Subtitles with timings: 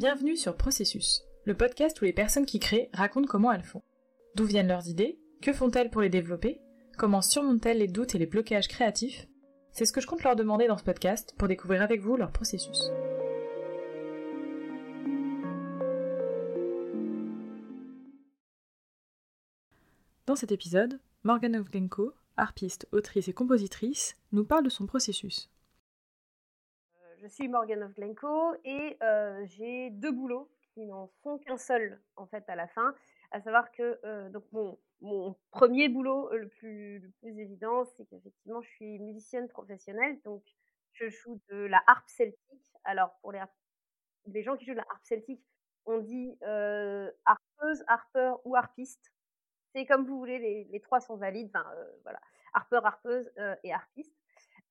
[0.00, 3.82] Bienvenue sur Processus, le podcast où les personnes qui créent racontent comment elles font.
[4.34, 6.58] D'où viennent leurs idées Que font-elles pour les développer
[6.96, 9.28] Comment surmontent-elles les doutes et les blocages créatifs?
[9.72, 12.32] C'est ce que je compte leur demander dans ce podcast pour découvrir avec vous leur
[12.32, 12.90] processus.
[20.24, 25.50] Dans cet épisode, Morgana Ovgenko, harpiste, autrice et compositrice, nous parle de son processus.
[27.22, 32.26] Je suis Morgana Ovgenko et euh, j'ai deux boulots qui n'en sont qu'un seul en
[32.26, 32.94] fait à la fin.
[33.30, 38.62] À savoir que euh, donc mon, premier boulot le plus, le plus évident, c'est qu'effectivement
[38.62, 40.42] je suis musicienne professionnelle, donc
[40.94, 42.72] je joue de la harpe celtique.
[42.84, 43.42] Alors pour les,
[44.26, 45.44] les gens qui jouent de la harpe celtique,
[45.84, 49.12] on dit euh, harpeuse, harpeur ou harpiste
[49.72, 51.50] c'est comme vous voulez, les, les trois sont valides.
[51.54, 51.64] Enfin,
[52.02, 52.20] voilà,
[52.54, 53.30] harpeur, harpeuse
[53.62, 54.19] et harpiste.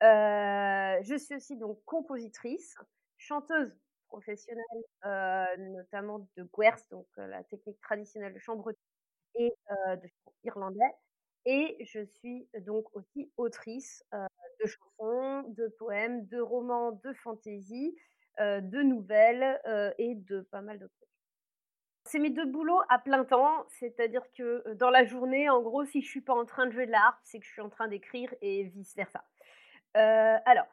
[0.03, 2.75] Euh, je suis aussi donc compositrice,
[3.17, 3.75] chanteuse
[4.07, 4.63] professionnelle,
[5.05, 8.71] euh, notamment de Guers, donc euh, la technique traditionnelle de chambre
[9.35, 10.93] et euh, de chant irlandais.
[11.45, 17.95] Et je suis donc aussi autrice de chansons, de poèmes, de romans, de fantaisie,
[18.39, 19.59] de nouvelles
[19.97, 20.93] et de pas mal d'autres
[22.05, 26.01] c'est mes deux boulots à plein temps, c'est-à-dire que dans la journée, en gros, si
[26.01, 27.69] je suis pas en train de jouer de la harpe, c'est que je suis en
[27.69, 29.23] train d'écrire et vice versa.
[29.97, 30.67] Euh, alors,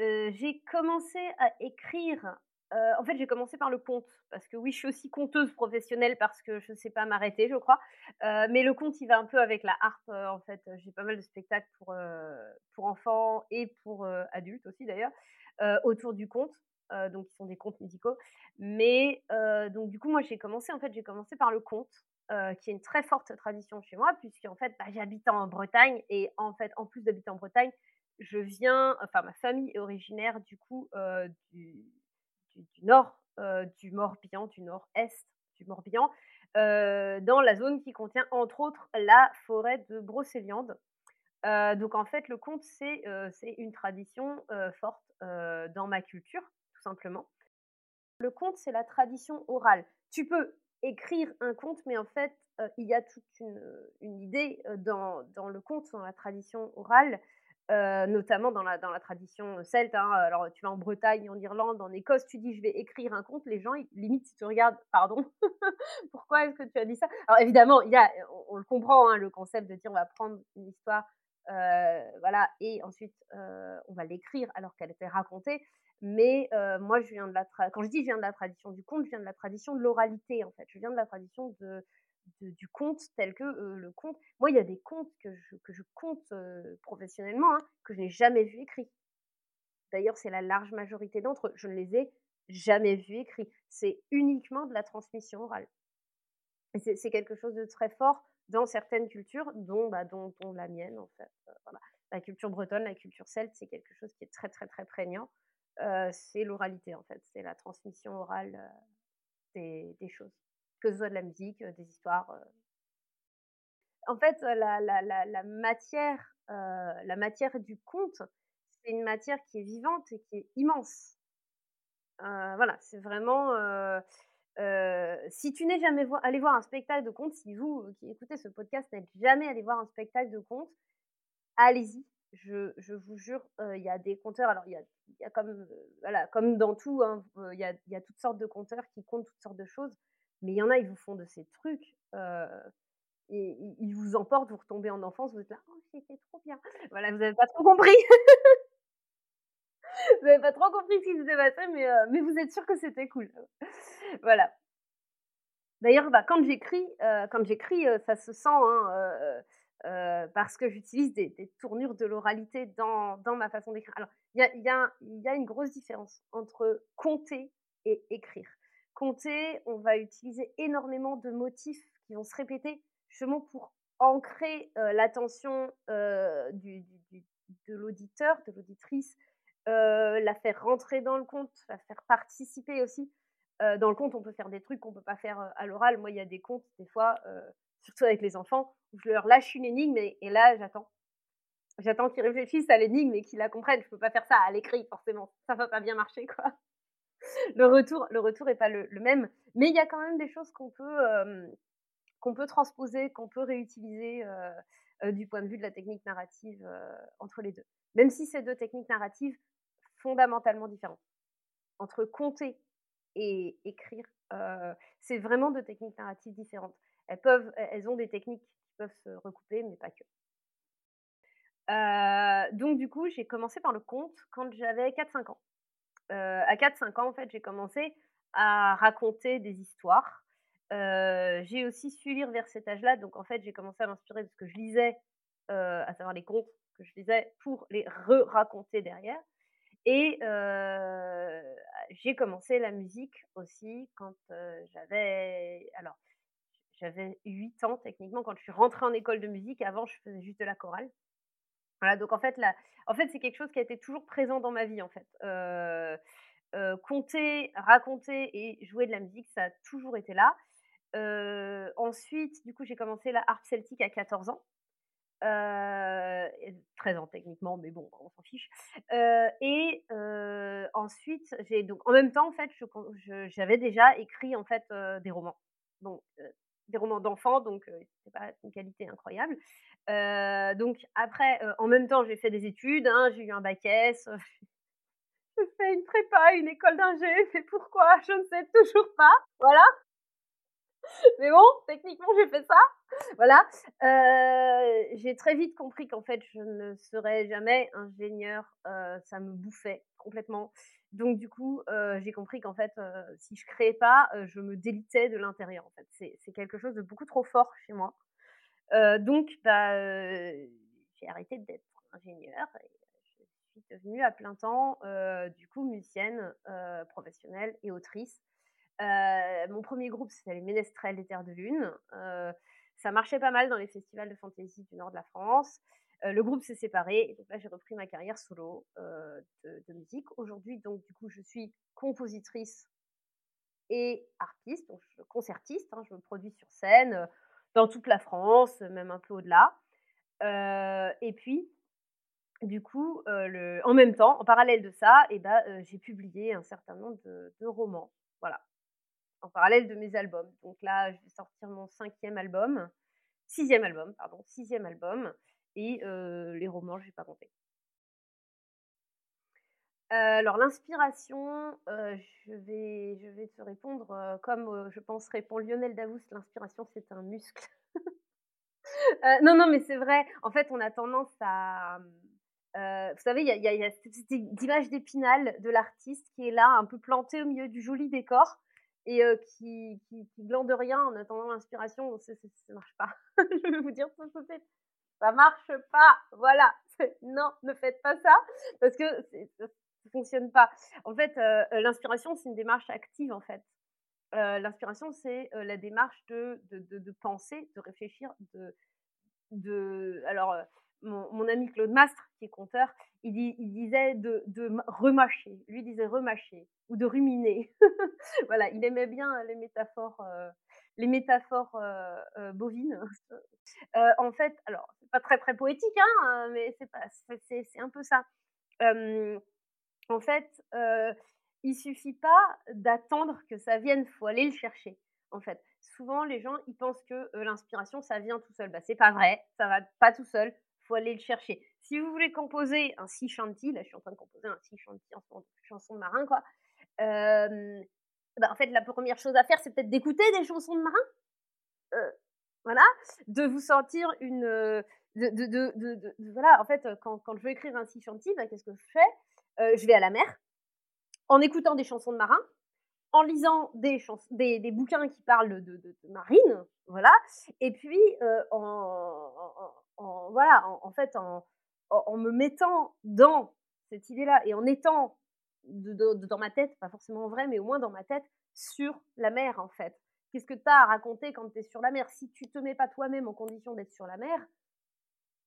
[0.00, 2.38] euh, j'ai commencé à écrire.
[2.74, 5.52] Euh, en fait, j'ai commencé par le conte parce que oui, je suis aussi conteuse
[5.52, 7.78] professionnelle parce que je ne sais pas m'arrêter, je crois.
[8.22, 10.08] mais le conte, il va un peu avec la harpe.
[10.08, 11.94] en fait, j'ai pas mal de spectacles pour
[12.74, 15.12] pour enfants et pour adultes aussi d'ailleurs
[15.84, 16.52] autour du conte.
[17.10, 18.18] Donc qui sont des contes musicaux.
[18.58, 19.22] Mais
[19.70, 22.04] donc du coup, moi j'ai commencé en fait, j'ai commencé par le conte,
[22.60, 26.30] qui est une très forte tradition chez moi, puisqu'en fait, bah, j'habite en Bretagne et
[26.36, 27.70] en fait, en plus d'habiter en Bretagne,
[28.18, 30.88] je viens, enfin ma famille est originaire du coup
[31.52, 31.84] du,
[32.54, 33.20] du, nord
[33.78, 36.10] du Morbihan, du nord-est du Morbihan,
[36.54, 40.76] dans la zone qui contient entre autres la forêt de Brocéliande.
[41.44, 43.02] donc en fait, le conte, c'est
[43.58, 44.44] une tradition
[44.80, 46.42] forte dans ma culture
[46.82, 47.28] simplement.
[48.18, 49.84] Le conte, c'est la tradition orale.
[50.10, 53.60] Tu peux écrire un conte, mais en fait, euh, il y a toute une,
[54.00, 57.20] une idée euh, dans, dans, le conte, dans la tradition orale,
[57.70, 59.94] euh, notamment dans la, dans la tradition celte.
[59.94, 60.10] Hein.
[60.10, 63.22] Alors, tu vas en Bretagne, en Irlande, en Écosse, tu dis je vais écrire un
[63.22, 65.24] conte, les gens, ils, limite, ils te regardent, pardon,
[66.12, 67.08] pourquoi est-ce que tu as dit ça?
[67.26, 68.10] Alors, évidemment, y a,
[68.48, 71.04] on, le comprend, hein, le concept de dire on va prendre une histoire,
[72.20, 75.62] voilà, et ensuite on va l'écrire alors qu'elle était racontée.
[76.00, 78.70] Mais euh, moi, je viens de la quand je dis je viens de la tradition
[78.70, 80.64] du conte, je viens de la tradition de l'oralité en fait.
[80.68, 81.84] Je viens de la tradition de,
[82.40, 84.18] du conte tel que le conte.
[84.40, 86.32] Moi, il y a des contes que je, que je compte
[86.82, 88.90] professionnellement hein, que je n'ai jamais vu écrits.
[89.92, 91.52] D'ailleurs, c'est la large majorité d'entre eux.
[91.54, 92.12] Je ne les ai
[92.48, 93.48] jamais vus écrits.
[93.68, 95.66] C'est uniquement de la transmission orale.
[96.78, 101.08] C'est quelque chose de très fort dans certaines cultures, dont, bah, dont, la mienne en
[101.16, 101.30] fait.
[101.64, 101.80] voilà.
[102.12, 105.28] La culture bretonne, la culture celte, c'est quelque chose qui est très très très prégnant
[106.12, 108.58] c'est l'oralité en fait, c'est la transmission orale
[109.54, 110.32] des, choses,
[110.80, 112.34] que ce soit de la musique, des histoires.
[114.06, 118.22] En fait, la, la, matière, la matière du conte,
[118.70, 121.18] c'est une matière qui est vivante et qui est immense.
[122.18, 123.52] voilà, c'est vraiment.
[125.30, 128.48] si tu n'es jamais allé voir un spectacle de conte, si vous qui écoutez ce
[128.48, 130.70] podcast n'êtes jamais allé voir un spectacle de conte,
[131.56, 133.42] allez-y, je, vous jure,
[133.74, 134.50] il y a des compteurs.
[134.50, 135.66] Alors, il y a, comme,
[136.00, 139.04] voilà, comme dans tout, il hein, y, a, y, a, toutes sortes de compteurs qui
[139.04, 139.96] comptent toutes sortes de choses.
[140.42, 141.94] Mais il y en a, ils vous font de ces trucs.
[143.30, 146.60] et ils vous emportent, vous retombez en enfance, vous êtes là, oh, c'était trop bien.
[146.90, 147.96] Voilà, vous n'avez pas trop compris.
[150.20, 153.08] vous n'avez pas trop compris ce qui s'était passé, mais, vous êtes sûr que c'était
[153.08, 153.30] cool.
[154.22, 154.52] voilà.
[155.80, 156.86] D'ailleurs, bah, quand j'écris,
[157.30, 158.48] quand j'écris, ça se sent.
[158.48, 159.42] Hein,
[160.34, 163.94] parce que j'utilise des, tournures de l'oralité dans, ma façon d'écrire.
[163.96, 167.52] Alors, il y a, une grosse différence entre compter
[167.84, 168.48] et écrire.
[168.98, 174.92] Compter, on va utiliser énormément de motifs qui vont se répéter justement pour ancrer euh,
[174.92, 179.16] l'attention euh, de l'auditeur, de l'auditrice,
[179.68, 183.08] euh, la faire rentrer dans le conte, la faire participer aussi.
[183.60, 185.98] dans le conte, on peut faire des trucs qu'on peut pas faire à l'oral.
[185.98, 187.14] Moi, il y a des contes, des fois,
[187.82, 190.90] surtout avec les enfants, où je leur lâche une énigme et, et là, j'attends.
[191.78, 193.80] J'attends qu'ils réfléchissent à l'énigme et qu'ils la comprennent.
[193.80, 195.30] Je peux pas faire ça à l'écrit, forcément.
[195.46, 196.52] Ça va pas bien marcher, quoi.
[197.56, 199.28] Le retour, le retour est pas le, même.
[199.54, 201.46] Mais il y a quand même des choses qu'on peut, euh,
[202.46, 204.52] transposer, qu'on peut réutiliser euh,
[205.04, 206.66] euh, du point de vue de la technique narrative
[207.18, 207.64] entre les deux.
[207.94, 209.36] Même si ces deux techniques narratives
[209.98, 211.00] fondamentalement différentes.
[211.78, 212.58] Entre compter
[213.14, 214.04] et écrire,
[215.00, 216.76] c'est vraiment deux techniques narratives différentes.
[217.08, 220.04] Elles peuvent elles ont des techniques qui peuvent se recouper, mais pas que.
[222.54, 225.38] donc du coup, j'ai commencé par le conte quand j'avais 4-5 ans.
[226.10, 227.94] À 4-5 ans, en fait, j'ai commencé
[228.32, 230.24] à raconter des histoires.
[230.70, 234.28] j'ai aussi su lire vers cet âge-là, donc en fait, j'ai commencé à m'inspirer de
[234.28, 234.96] ce que je lisais,
[235.48, 239.20] à savoir les contes que je lisais, pour les re-raconter derrière.
[239.86, 240.18] Et
[241.90, 244.14] j'ai commencé la musique aussi quand
[244.72, 245.70] j'avais.
[245.74, 245.96] Alors,
[246.80, 249.62] j'avais 8 ans techniquement quand je suis rentrée en école de musique.
[249.62, 250.88] Avant, je faisais juste de la chorale.
[251.80, 252.54] Voilà, donc en fait, là,
[252.88, 255.06] en fait c'est quelque chose qui a été toujours présent dans ma vie, en fait.
[256.82, 260.34] compter, raconter et jouer de la musique, ça a toujours été là.
[261.76, 264.42] ensuite, du coup, j'ai commencé la harpe celtique à 14 ans.
[265.20, 268.48] 13 ans techniquement, mais bon, on s'en fiche.
[269.40, 269.84] et
[270.74, 272.50] ensuite, j'ai donc en même temps, en fait,
[273.28, 274.64] j'avais déjà écrit en fait
[275.02, 275.36] des romans,
[276.68, 277.64] des romans d'enfants, donc
[278.04, 279.36] c'est pas une qualité incroyable.
[280.58, 284.08] donc après, en même temps, j'ai fait des études, hein, j'ai eu un bac S.
[285.38, 287.86] J'ai fait une prépa, une école d'ingé, mais pourquoi?
[288.06, 289.14] Je ne sais toujours pas.
[289.38, 289.64] Voilà.
[291.18, 292.56] Mais bon, techniquement, j'ai fait ça.
[293.16, 293.46] Voilà.
[294.94, 298.44] j'ai très vite compris qu'en fait, je ne serais jamais ingénieur.
[299.04, 300.52] ça me bouffait complètement.
[300.92, 301.62] Donc, du coup,
[302.00, 302.72] j'ai compris qu'en fait,
[303.18, 305.66] si je créais pas, je me délitais de l'intérieur.
[305.66, 307.96] En fait, c'est quelque chose de beaucoup trop fort chez moi.
[308.98, 309.74] donc, bah,
[310.32, 312.68] j'ai arrêté d'être ingénieur et
[313.54, 314.78] je suis devenue à plein temps,
[315.36, 316.34] du coup, musicienne
[316.90, 318.22] professionnelle et autrice
[318.80, 321.72] mon premier groupe, c'était les Ménestrels des Terres de Lune.
[322.76, 325.60] ça marchait pas mal dans les festivals de fantasy du nord de la France.
[326.02, 330.06] Le groupe s'est séparé et donc là j'ai repris ma carrière solo de, musique.
[330.16, 332.68] Aujourd'hui, donc du coup, je suis compositrice
[333.70, 335.68] et artiste, donc concertiste.
[335.72, 337.08] Hein, je me produis sur scène
[337.54, 339.56] dans toute la France, même un peu au-delà.
[341.00, 341.50] et puis,
[342.42, 346.76] du coup, en même temps, en parallèle de ça, eh ben, j'ai publié un certain
[346.76, 347.92] nombre de romans.
[348.20, 348.40] Voilà,
[349.22, 350.30] en parallèle de mes albums.
[350.42, 352.68] Donc là, je vais sortir mon cinquième album,
[353.26, 355.12] sixième album, pardon, sixième album,
[355.56, 357.30] et les romans, je vais pas compter.
[359.90, 366.68] alors l'inspiration, je, vais, je vais te répondre comme je pense répond Lionel Davous, l'inspiration
[366.72, 367.42] c'est un muscle.
[369.22, 371.78] non, non, mais c'est vrai, en fait on a tendance à...
[372.54, 374.10] vous savez, il y a, cette
[374.42, 378.38] image d'épinal de l'artiste qui est là, un peu planté au milieu du joli décor,
[378.88, 382.12] et qui, qui, glande rien en attendant l'inspiration, ça
[382.48, 382.88] ne marche pas.
[383.18, 384.44] je vais vous dire tout de suite,
[384.98, 385.96] ça marche pas.
[386.12, 386.52] Voilà,
[387.02, 388.16] non, ne faites pas ça
[388.60, 390.50] parce que ça ne fonctionne pas.
[390.84, 391.14] En fait,
[391.52, 393.42] l'inspiration, c'est une démarche active en fait.
[394.12, 398.54] l'inspiration, c'est la démarche de, de, de, penser, de réfléchir, de,
[399.30, 400.34] de alors
[400.82, 402.68] mon, ami Claude Mastre, qui est conteur,
[403.02, 405.38] il, il disait de, de, remâcher.
[405.48, 407.52] Lui disait remâcher ou de ruminer.
[408.26, 410.30] voilà, il aimait bien les métaphores, euh,
[410.78, 412.80] les métaphores euh, euh, bovines.
[413.98, 416.84] en fait, alors c'est pas très très poétique, hein, mais c'est pas,
[417.28, 418.04] c'est, un peu ça.
[418.60, 420.30] en fait,
[421.42, 424.78] il suffit pas d'attendre que ça vienne, faut aller le chercher.
[425.10, 428.50] En fait, souvent les gens ils pensent que l'inspiration ça vient tout seul.
[428.50, 430.34] Bah c'est pas vrai, ça va pas tout seul
[430.68, 431.42] faut aller le chercher.
[431.62, 434.38] Si vous voulez composer un si chanty, là je suis en train de composer un
[434.42, 436.22] si chanty en chanson de marin, quoi.
[438.18, 441.92] Bah, en fait, la première chose à faire, c'est peut-être d'écouter des chansons de marin.
[442.44, 442.64] voilà,
[443.06, 444.22] de vous sentir une.
[444.96, 448.44] De, de, voilà, en fait, quand, quand, je veux écrire un si chanty, bah, qu'est-ce
[448.44, 449.56] que je fais?
[449.56, 450.20] Je vais à la mer,
[451.08, 452.18] en écoutant des chansons de marin,
[452.92, 456.92] en lisant des, des, des, bouquins qui parlent de, marine, voilà,
[457.40, 457.78] et puis
[458.30, 461.24] en, voilà, en, fait, en,
[461.96, 463.34] me mettant dans
[463.70, 464.96] cette idée-là et en étant
[465.48, 469.38] dans ma tête, pas forcément vrai, mais au moins dans ma tête, sur la mer,
[469.40, 469.74] en fait.
[470.10, 471.88] Qu'est-ce que tu as à raconter quand tu es sur la mer?
[471.90, 474.26] Si tu te mets pas toi-même en condition d'être sur la mer,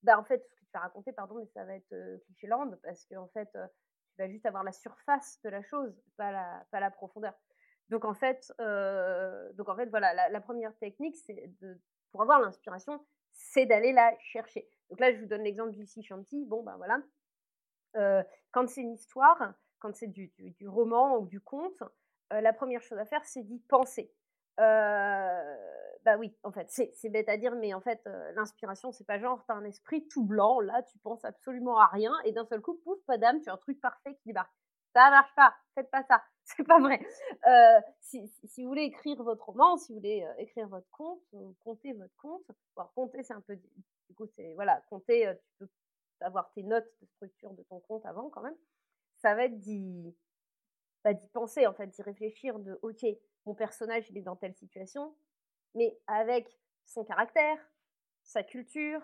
[0.04, 2.72] bah en fait, ce que tu vas raconter, pardon, mais ça va être euh, cliché-land,
[2.84, 6.66] parce qu'en en fait, tu vas juste avoir la surface de la chose, pas la,
[6.72, 7.34] pas la profondeur.
[7.92, 11.52] Donc en fait, euh, donc en fait voilà, la, première technique, c'est
[12.12, 14.68] pour avoir l'inspiration, c'est d'aller la chercher.
[14.90, 16.02] Donc là, je vous donne l'exemple du sea.
[16.48, 17.02] Bon, ben voilà.
[17.98, 21.84] Euh, quand c'est une histoire, quand c'est du, du, roman ou du conte,
[22.34, 24.14] euh, la première chose à faire, c'est d'y penser.
[24.60, 25.58] Euh,
[26.06, 28.02] bah oui, en fait, c'est bête à dire, mais en fait,
[28.36, 32.14] l'inspiration, c'est pas genre, t'as un esprit tout blanc, là, tu penses absolument à rien,
[32.26, 34.52] et d'un seul coup, pouf, pas tu as un truc parfait qui débarque.
[34.94, 35.56] Ça marche pas.
[35.76, 36.22] Faites pas ça.
[36.44, 37.00] C'est pas vrai.
[37.48, 41.22] Euh, si, si, vous voulez écrire votre roman, si vous voulez euh, écrire votre conte,
[41.64, 42.44] compter votre compte.
[42.76, 43.56] Bon, compter, c'est un peu.
[43.56, 44.54] Du coup, c'est.
[44.56, 45.70] Voilà, compter, euh, tu peux
[46.20, 48.56] avoir tes notes de structure de ton compte avant quand même.
[49.22, 50.16] Ça va être d'y
[51.04, 53.06] bah, d'y penser, en fait, d'y réfléchir de OK,
[53.46, 55.16] mon personnage, il est dans telle situation,
[55.74, 56.48] mais avec
[56.86, 57.58] son caractère,
[58.24, 59.02] sa culture,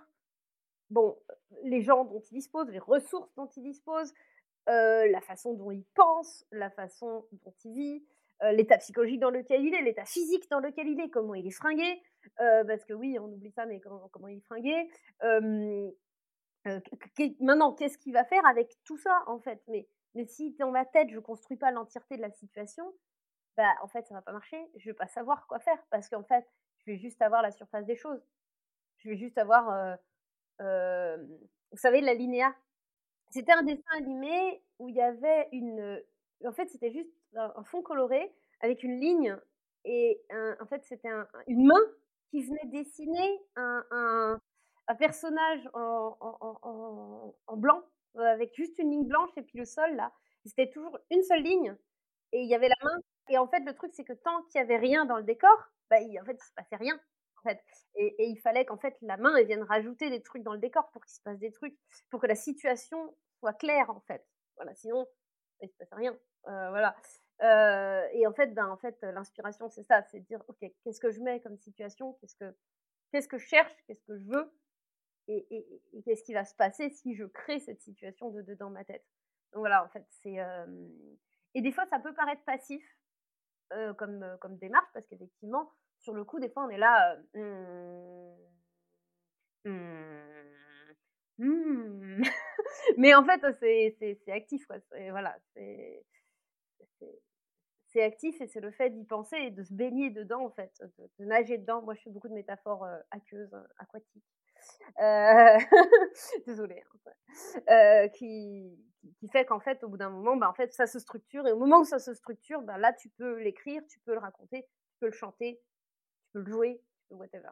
[0.90, 1.18] bon,
[1.64, 4.14] les gens dont il dispose, les ressources dont il dispose,
[4.70, 8.06] euh, la façon dont il pense, la façon dont il vit,
[8.44, 11.48] euh, l'état psychologique dans lequel il est, l'état physique dans lequel il est, comment il
[11.48, 12.00] est fringué,
[12.42, 14.88] euh, parce que oui, on oublie ça, mais comment, comment il est fringué.
[17.40, 20.86] maintenant, qu'est-ce qu'il va faire avec tout ça, en fait mais, mais si dans ma
[20.86, 22.94] tête, je construis pas l'entièreté de la situation,
[23.56, 24.60] bah, en fait, ça va pas marcher.
[24.76, 26.46] Je vais pas savoir quoi faire, parce qu'en fait,
[26.80, 28.22] je vais juste avoir la surface des choses.
[28.98, 29.98] Je vais juste avoir,
[30.60, 32.54] vous savez, la linéa
[33.30, 36.02] c'était un dessin animé où il y avait une.
[36.46, 39.36] En fait, c'était juste un, fond coloré avec une ligne
[39.86, 40.22] et
[40.60, 41.10] en fait, c'était
[41.48, 41.82] une main
[42.30, 44.42] qui venait dessiner un, un,
[44.88, 46.18] un personnage en,
[47.58, 47.82] blanc
[48.20, 50.12] avec juste une ligne blanche et puis le sol là.
[50.46, 51.76] C'était toujours une seule ligne
[52.32, 52.98] et il y avait la main.
[53.30, 55.58] Et en fait, le truc, c'est que tant qu'il y avait rien dans le décor,
[55.90, 56.98] bah, il, en fait, il se passait rien.
[57.96, 61.04] Et, il fallait qu'en fait la main vienne rajouter des trucs dans le décor pour
[61.04, 61.78] qu'il se passe des trucs,
[62.10, 64.26] pour que la situation soit claire en fait.
[64.56, 65.08] Voilà, sinon
[65.62, 66.18] il se passe rien.
[66.48, 66.96] Euh, voilà.
[67.44, 71.00] Euh, et en fait, ben en fait l'inspiration c'est ça, c'est de dire ok qu'est-ce
[71.00, 72.56] que je mets comme situation, qu'est-ce que
[73.12, 74.52] qu'est-ce que je cherche, qu'est-ce que je veux,
[75.28, 79.06] et, qu'est-ce qui va se passer si je crée cette situation de, dans ma tête.
[79.54, 80.38] Donc voilà, en fait, c'est.
[81.54, 82.84] Et des fois, ça peut paraître passif
[83.98, 87.18] comme, comme démarche, parce qu'effectivement, sur le coup, des fois, on est là.
[87.36, 88.36] Euh,
[89.66, 89.72] mmh,
[91.38, 92.24] mmh, mmh.
[92.98, 94.78] Mais en fait, c'est actif, quoi.
[95.10, 95.38] Voilà,
[97.88, 100.72] c'est actif et c'est le fait d'y penser et de se baigner dedans, en fait,
[101.20, 101.82] de, nager dedans.
[101.82, 104.24] Moi, je fais beaucoup de métaphores euh, aqueuses, euh, aquatiques.
[105.00, 105.58] Euh...
[106.48, 106.84] Désolée.
[107.68, 108.78] Hein, qui,
[109.20, 111.48] qui fait qu'en fait, au bout d'un moment, bah, en fait, ça se structure.
[111.48, 114.20] Et au moment où ça se structure, bah, là, tu peux l'écrire, tu peux le
[114.20, 115.60] raconter, tu peux le chanter,
[116.26, 117.50] tu peux le jouer, whatever.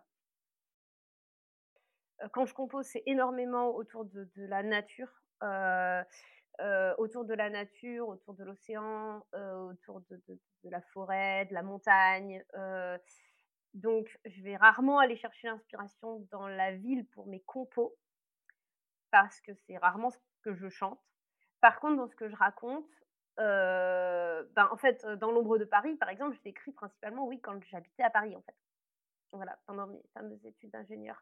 [2.31, 5.09] Quand je compose, c'est énormément autour de, la nature,
[6.97, 12.43] autour de la nature, autour de l'océan, autour de, la forêt, de la montagne.
[13.75, 17.95] Donc, je vais rarement aller chercher l'inspiration dans la ville pour mes compos,
[19.11, 20.99] parce que c'est rarement ce que je chante.
[21.61, 22.89] Par contre, dans ce que je raconte,
[23.37, 28.03] ben, en fait, dans l'ombre de Paris, par exemple, je l'écris principalement, oui, quand j'habitais
[28.03, 28.55] à Paris, en fait
[29.35, 31.21] voilà, pendant mes fameuses études d'ingénieur.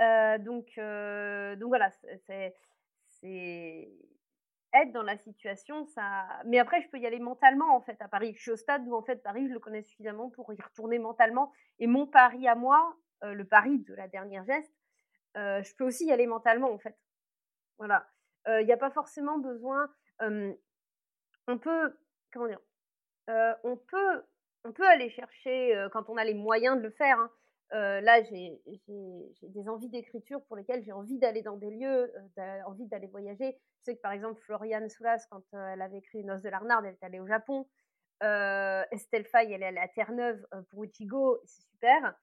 [0.00, 1.90] Euh, donc, euh, donc voilà,
[2.26, 3.88] c'est
[4.84, 6.26] dans la situation, ça.
[6.44, 8.34] Mais après, je peux y aller mentalement en fait à Paris.
[8.36, 10.98] Je suis au stade où en fait Paris, je le connais suffisamment pour y retourner
[10.98, 11.52] mentalement.
[11.78, 14.72] Et mon Paris à moi, euh, le Paris de la dernière geste,
[15.34, 16.96] je peux aussi y aller mentalement en fait.
[17.78, 18.08] Voilà,
[18.46, 19.90] il n'y a pas forcément besoin.
[20.20, 21.98] on peut,
[22.32, 22.60] comment dire,
[23.28, 24.22] on peut
[24.64, 27.30] on peut aller chercher, quand on a les moyens de le faire, hein,
[27.70, 28.60] là, j'ai
[29.42, 32.12] des envies d'écriture pour lesquelles j'ai envie d'aller dans des lieux,
[32.66, 33.58] envie d'aller voyager.
[33.80, 36.94] Je sais que par exemple, Floriane Soulas, quand elle avait écrit Noces de l'Arnard, elle
[36.94, 37.66] est allée au Japon.
[38.20, 42.14] Estelle Faye, elle est allée à Terre-Neuve pour Uchigo, c'est super.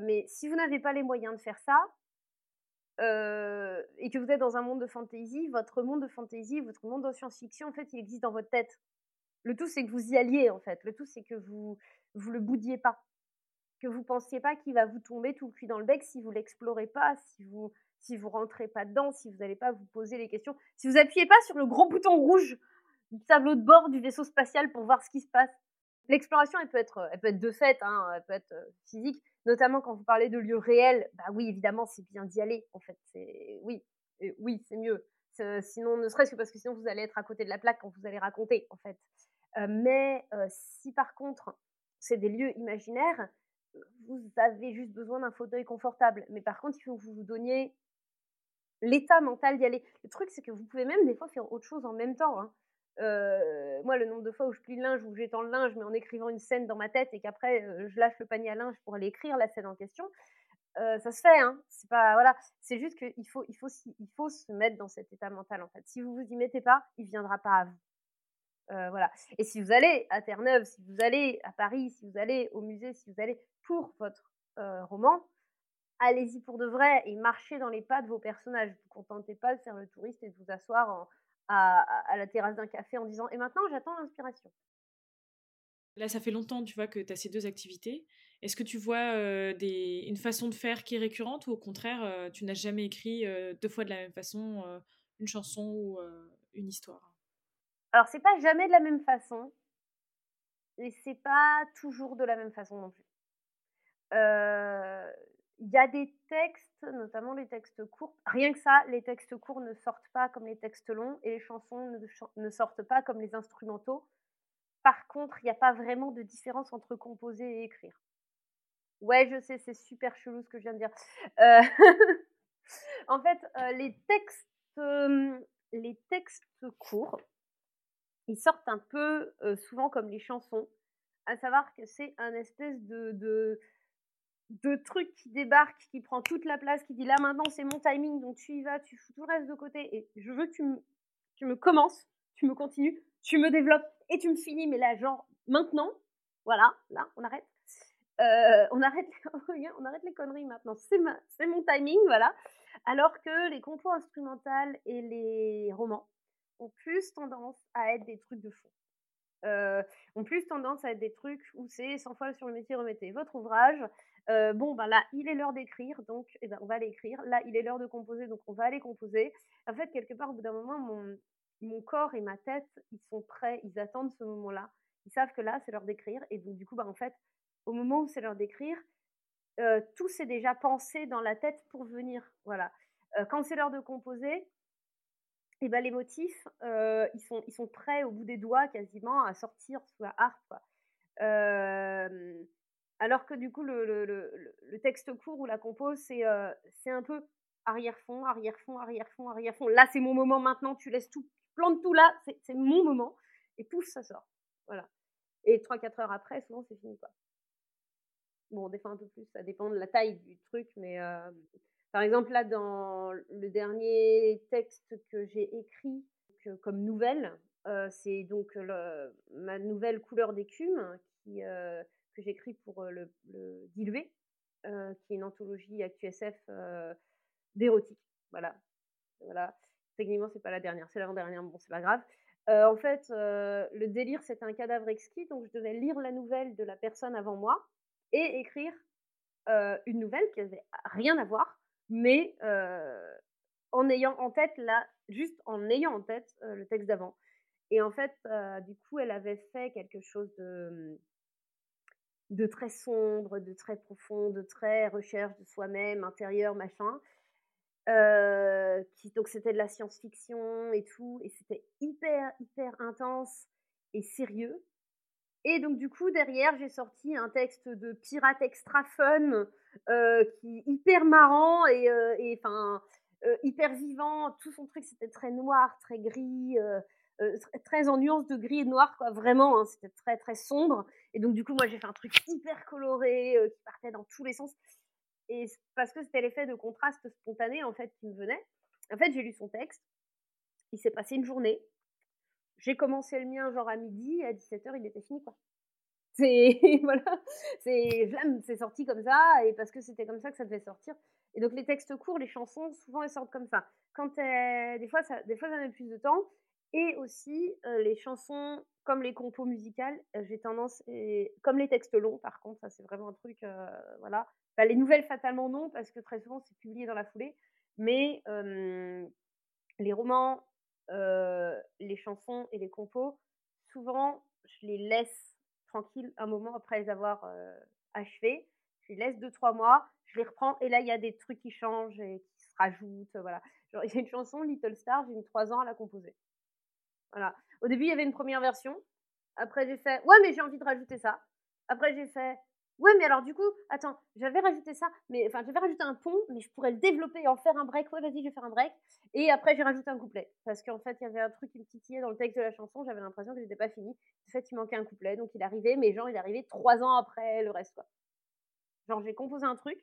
[0.00, 1.78] mais si vous n'avez pas les moyens de faire ça,
[2.98, 7.06] et que vous êtes dans un monde de fantasy, votre monde de fantasy, votre monde
[7.06, 8.78] de science-fiction, en fait, il existe dans votre tête.
[9.42, 10.82] Le tout, c'est que vous y alliez, en fait.
[10.84, 11.76] Le tout, c'est que vous
[12.14, 13.02] vous le boudiez pas
[13.84, 16.20] que vous pensiez pas qu'il va vous tomber tout le cul dans le bec si
[16.20, 19.86] vous l'explorez pas, si vous si vous rentrez pas dedans, si vous n'allez pas vous
[19.86, 22.58] poser les questions, si vous appuyez pas sur le gros bouton rouge
[23.12, 25.50] du tableau de bord du vaisseau spatial pour voir ce qui se passe.
[26.08, 29.22] L'exploration, elle peut être, elle peut être de fait, hein, elle peut être euh, physique,
[29.46, 31.08] notamment quand vous parlez de lieux réels.
[31.14, 32.66] Bah oui, évidemment, c'est bien d'y aller.
[32.74, 33.82] En fait, c'est oui,
[34.38, 35.06] oui, c'est mieux.
[35.62, 37.78] Sinon, ne serait-ce que parce que sinon vous allez être à côté de la plaque
[37.80, 38.98] quand vous allez raconter, en fait.
[39.56, 41.56] Euh, mais euh, si par contre
[42.00, 43.28] c'est des lieux imaginaires,
[44.06, 46.24] vous avez juste besoin d'un fauteuil confortable.
[46.30, 47.74] Mais par contre, il faut que vous vous donniez
[48.82, 49.82] l'état mental d'y aller.
[50.02, 52.40] Le truc, c'est que vous pouvez même des fois faire autre chose en même temps.
[52.40, 52.52] Hein.
[53.00, 55.74] Euh, moi, le nombre de fois où je plie le linge, où j'étends le linge,
[55.76, 58.50] mais en écrivant une scène dans ma tête et qu'après euh, je lâche le panier
[58.50, 60.08] à linge pour aller écrire la scène en question,
[60.78, 61.40] euh, ça se fait.
[61.40, 61.60] Hein.
[61.68, 62.36] C'est pas voilà.
[62.60, 65.68] C'est juste qu'il faut, il faut, il faut se mettre dans cet état mental en
[65.68, 65.82] fait.
[65.86, 67.78] Si vous vous y mettez pas, il viendra pas à vous.
[68.68, 69.10] Voilà.
[69.38, 72.60] Et si vous allez à Terre-Neuve, si vous allez à Paris, si vous allez au
[72.60, 75.26] musée, si vous allez pour votre roman,
[75.98, 78.70] allez-y pour de vrai et marchez dans les pas de vos personnages.
[78.70, 81.08] Ne vous contentez pas de faire le touriste et de vous asseoir
[81.48, 84.50] à, la terrasse d'un café en disant Et maintenant, j'attends l'inspiration.
[85.96, 88.04] Là, ça fait longtemps, tu vois, que tu as ces deux activités.
[88.42, 89.14] Est-ce que tu vois
[89.54, 93.24] des, une façon de faire qui est récurrente ou au contraire, tu n'as jamais écrit
[93.62, 94.64] deux fois de la même façon
[95.20, 95.98] une chanson ou
[96.52, 97.13] une histoire?
[97.94, 99.52] Alors, c'est pas jamais de la même façon,
[100.78, 103.04] et c'est pas toujours de la même façon non plus.
[105.60, 108.16] Il y a des textes, notamment les textes courts.
[108.26, 111.38] Rien que ça, les textes courts ne sortent pas comme les textes longs et les
[111.38, 111.96] chansons
[112.36, 114.04] ne, sortent pas comme les instrumentaux.
[114.82, 117.96] Par contre, il n'y a pas vraiment de différence entre composer et écrire.
[119.02, 120.90] Ouais, je sais, c'est super chelou ce que je viens de dire.
[121.38, 121.62] Euh,
[123.06, 124.48] en fait, euh, les textes,
[125.72, 127.20] les textes courts,
[128.28, 130.68] ils sortent un peu souvent comme les chansons,
[131.26, 133.58] à savoir que c'est un espèce de,
[134.84, 138.20] truc qui débarque, qui prend toute la place, qui dit là maintenant c'est mon timing,
[138.20, 140.52] donc tu y vas, tu fous tout le reste de côté et je veux que
[140.52, 144.94] tu me, commences, tu me continues, tu me développes et tu me finis, mais là
[144.96, 145.90] genre maintenant,
[146.44, 147.44] voilà, là on arrête.
[148.70, 149.08] On, arrête
[149.78, 152.34] on arrête les conneries maintenant, c'est mon timing, voilà.
[152.86, 156.06] Alors que les compos instrumentales et les romans
[156.58, 158.68] ont plus tendance à être des trucs de fond.
[159.44, 159.82] Euh,
[160.14, 163.10] ont plus tendance à être des trucs où c'est 100 fois sur le métier, remettez
[163.10, 163.82] votre ouvrage.
[164.30, 167.20] Euh, bon, ben là, il est l'heure d'écrire, donc eh ben, on va l'écrire.
[167.26, 169.32] Là, il est l'heure de composer, donc on va aller composer.
[169.66, 170.78] En fait, quelque part, au bout d'un moment,
[171.60, 174.70] mon, corps et ma tête, ils sont prêts, ils attendent ce moment-là.
[175.06, 176.22] Ils savent que là, c'est l'heure d'écrire.
[176.30, 177.14] Et donc, du coup, bah, en fait,
[177.66, 178.76] au moment où c'est l'heure d'écrire,
[179.60, 182.22] euh, tout s'est déjà pensé dans la tête pour venir.
[182.44, 182.72] Voilà.
[183.18, 184.48] Euh, quand c'est l'heure de composer,
[185.60, 189.24] et ben, les motifs, euh, ils, sont, ils sont prêts au bout des doigts quasiment
[189.24, 190.54] à sortir sous la harpe.
[192.98, 196.22] alors que du coup, le, texte court ou la compose, c'est
[196.72, 197.24] c'est un peu
[197.66, 199.68] arrière-fond, arrière-fond, arrière-fond, arrière-fond.
[199.68, 203.16] Là, c'est mon moment maintenant, tu laisses tout, plante tout là, c'est mon moment.
[203.58, 204.26] Et pouf, ça sort.
[204.66, 204.88] Voilà.
[205.44, 206.98] Et 3-4 heures après, souvent, c'est fini.
[206.98, 207.10] Quoi.
[208.50, 210.98] Bon, des fois un peu plus, ça dépend de la taille du truc, mais
[211.94, 216.04] par exemple, là, dans le dernier texte que j'ai écrit
[216.60, 217.38] comme nouvelle,
[217.88, 218.58] c'est donc
[219.30, 224.10] ma nouvelle couleur d'écume qui, que j'écris pour le, le Dilué,
[224.64, 226.34] qui est une anthologie ActuSF
[227.54, 228.04] d'érotique.
[228.32, 228.56] Voilà.
[229.20, 229.56] voilà.
[229.96, 232.00] Techniquement, c'est pas la dernière, c'est l'avant-dernière, bon, c'est pas grave.
[232.48, 236.64] en fait, le délire, c'était un cadavre exquis, donc je devais lire la nouvelle de
[236.64, 237.64] la personne avant moi
[238.10, 238.72] et écrire
[239.86, 242.36] une nouvelle qui avait rien à voir, mais
[243.72, 247.16] en ayant en tête là, juste en ayant en tête le texte d'avant.
[247.70, 248.12] Et en fait,
[248.66, 250.98] du coup, elle avait fait quelque chose de, mmh,
[252.30, 257.00] de très sombre, de très profond, de très recherche de soi-même, intérieur, machin.
[258.94, 263.46] qui, donc c'était de la science-fiction et tout, et c'était hyper, hyper intense
[263.92, 264.62] et sérieux.
[265.44, 269.46] Et donc, du coup, derrière, j'ai sorti un texte de pirate extra fun,
[269.90, 272.82] euh, qui hyper marrant et, euh, enfin,
[273.26, 274.32] euh, hyper vivant.
[274.40, 276.56] Tout son truc, c'était très noir, très gris,
[277.64, 279.10] très en nuance de gris et noir, quoi.
[279.10, 280.86] Vraiment, hein, c'était très, très sombre.
[281.12, 284.24] Et donc, du coup, moi, j'ai fait un truc hyper coloré, qui partait dans tous
[284.24, 284.54] les sens.
[285.28, 288.42] Et parce que c'était l'effet de contraste spontané, en fait, qui me venait.
[288.92, 289.82] En fait, j'ai lu son texte.
[290.72, 291.62] Il s'est passé une journée.
[292.64, 295.36] J'ai commencé le mien genre à midi, à 17h, il était fini, quoi.
[296.16, 297.02] C'est voilà,
[297.58, 298.08] c'est
[298.44, 300.94] c'est sorti comme ça et parce que c'était comme ça que ça devait sortir.
[301.34, 303.66] Et donc les textes courts, les chansons, souvent elles sortent comme ça.
[303.94, 306.30] Quand des fois ça, des fois ça met plus de temps.
[306.72, 310.84] Et aussi les chansons, comme les compos musicales, j'ai tendance,
[311.42, 313.38] comme les textes longs, par contre, ça c'est vraiment un truc,
[313.98, 314.28] voilà.
[314.56, 317.34] Bah, les nouvelles fatalement non parce que très souvent c'est publié dans la foulée.
[317.76, 318.22] Mais
[319.80, 320.46] les romans,
[320.88, 323.18] les chansons et les compos,
[323.72, 325.36] souvent je les laisse
[325.68, 327.24] tranquille un moment après les avoir
[327.94, 328.48] achevés.
[328.82, 331.16] Je les laisse deux, trois mois, je les reprends et là, il y a des
[331.16, 333.16] trucs qui changent et qui se rajoutent.
[333.16, 333.40] Voilà.
[333.82, 336.14] Il y a une chanson, Little Star, j'ai mis trois ans à la composer.
[337.12, 337.34] Voilà.
[337.62, 338.78] Au début, il y avait une première version.
[339.36, 341.18] Après, j'ai fait, ouais, mais j'ai envie de rajouter ça.
[341.68, 342.38] Après, j'ai fait,
[342.78, 346.18] Ouais, mais alors du coup, attends, j'avais rajouté ça, mais enfin, j'avais rajouté un pont,
[346.30, 347.92] mais je pourrais le développer et en faire un break.
[347.92, 348.72] Ouais, vas-y, je vais faire un break.
[349.14, 350.28] Et après, j'ai rajouté un couplet.
[350.44, 352.42] Parce qu'en fait, il y avait un truc qui me titillait dans le texte de
[352.42, 353.90] la chanson, j'avais l'impression que j'étais pas fini.
[354.28, 356.96] En fait, il manquait un couplet, donc il arrivait, mais genre, il arrivé trois ans
[356.96, 357.86] après le reste, quoi.
[358.88, 359.78] Genre, j'ai composé un truc.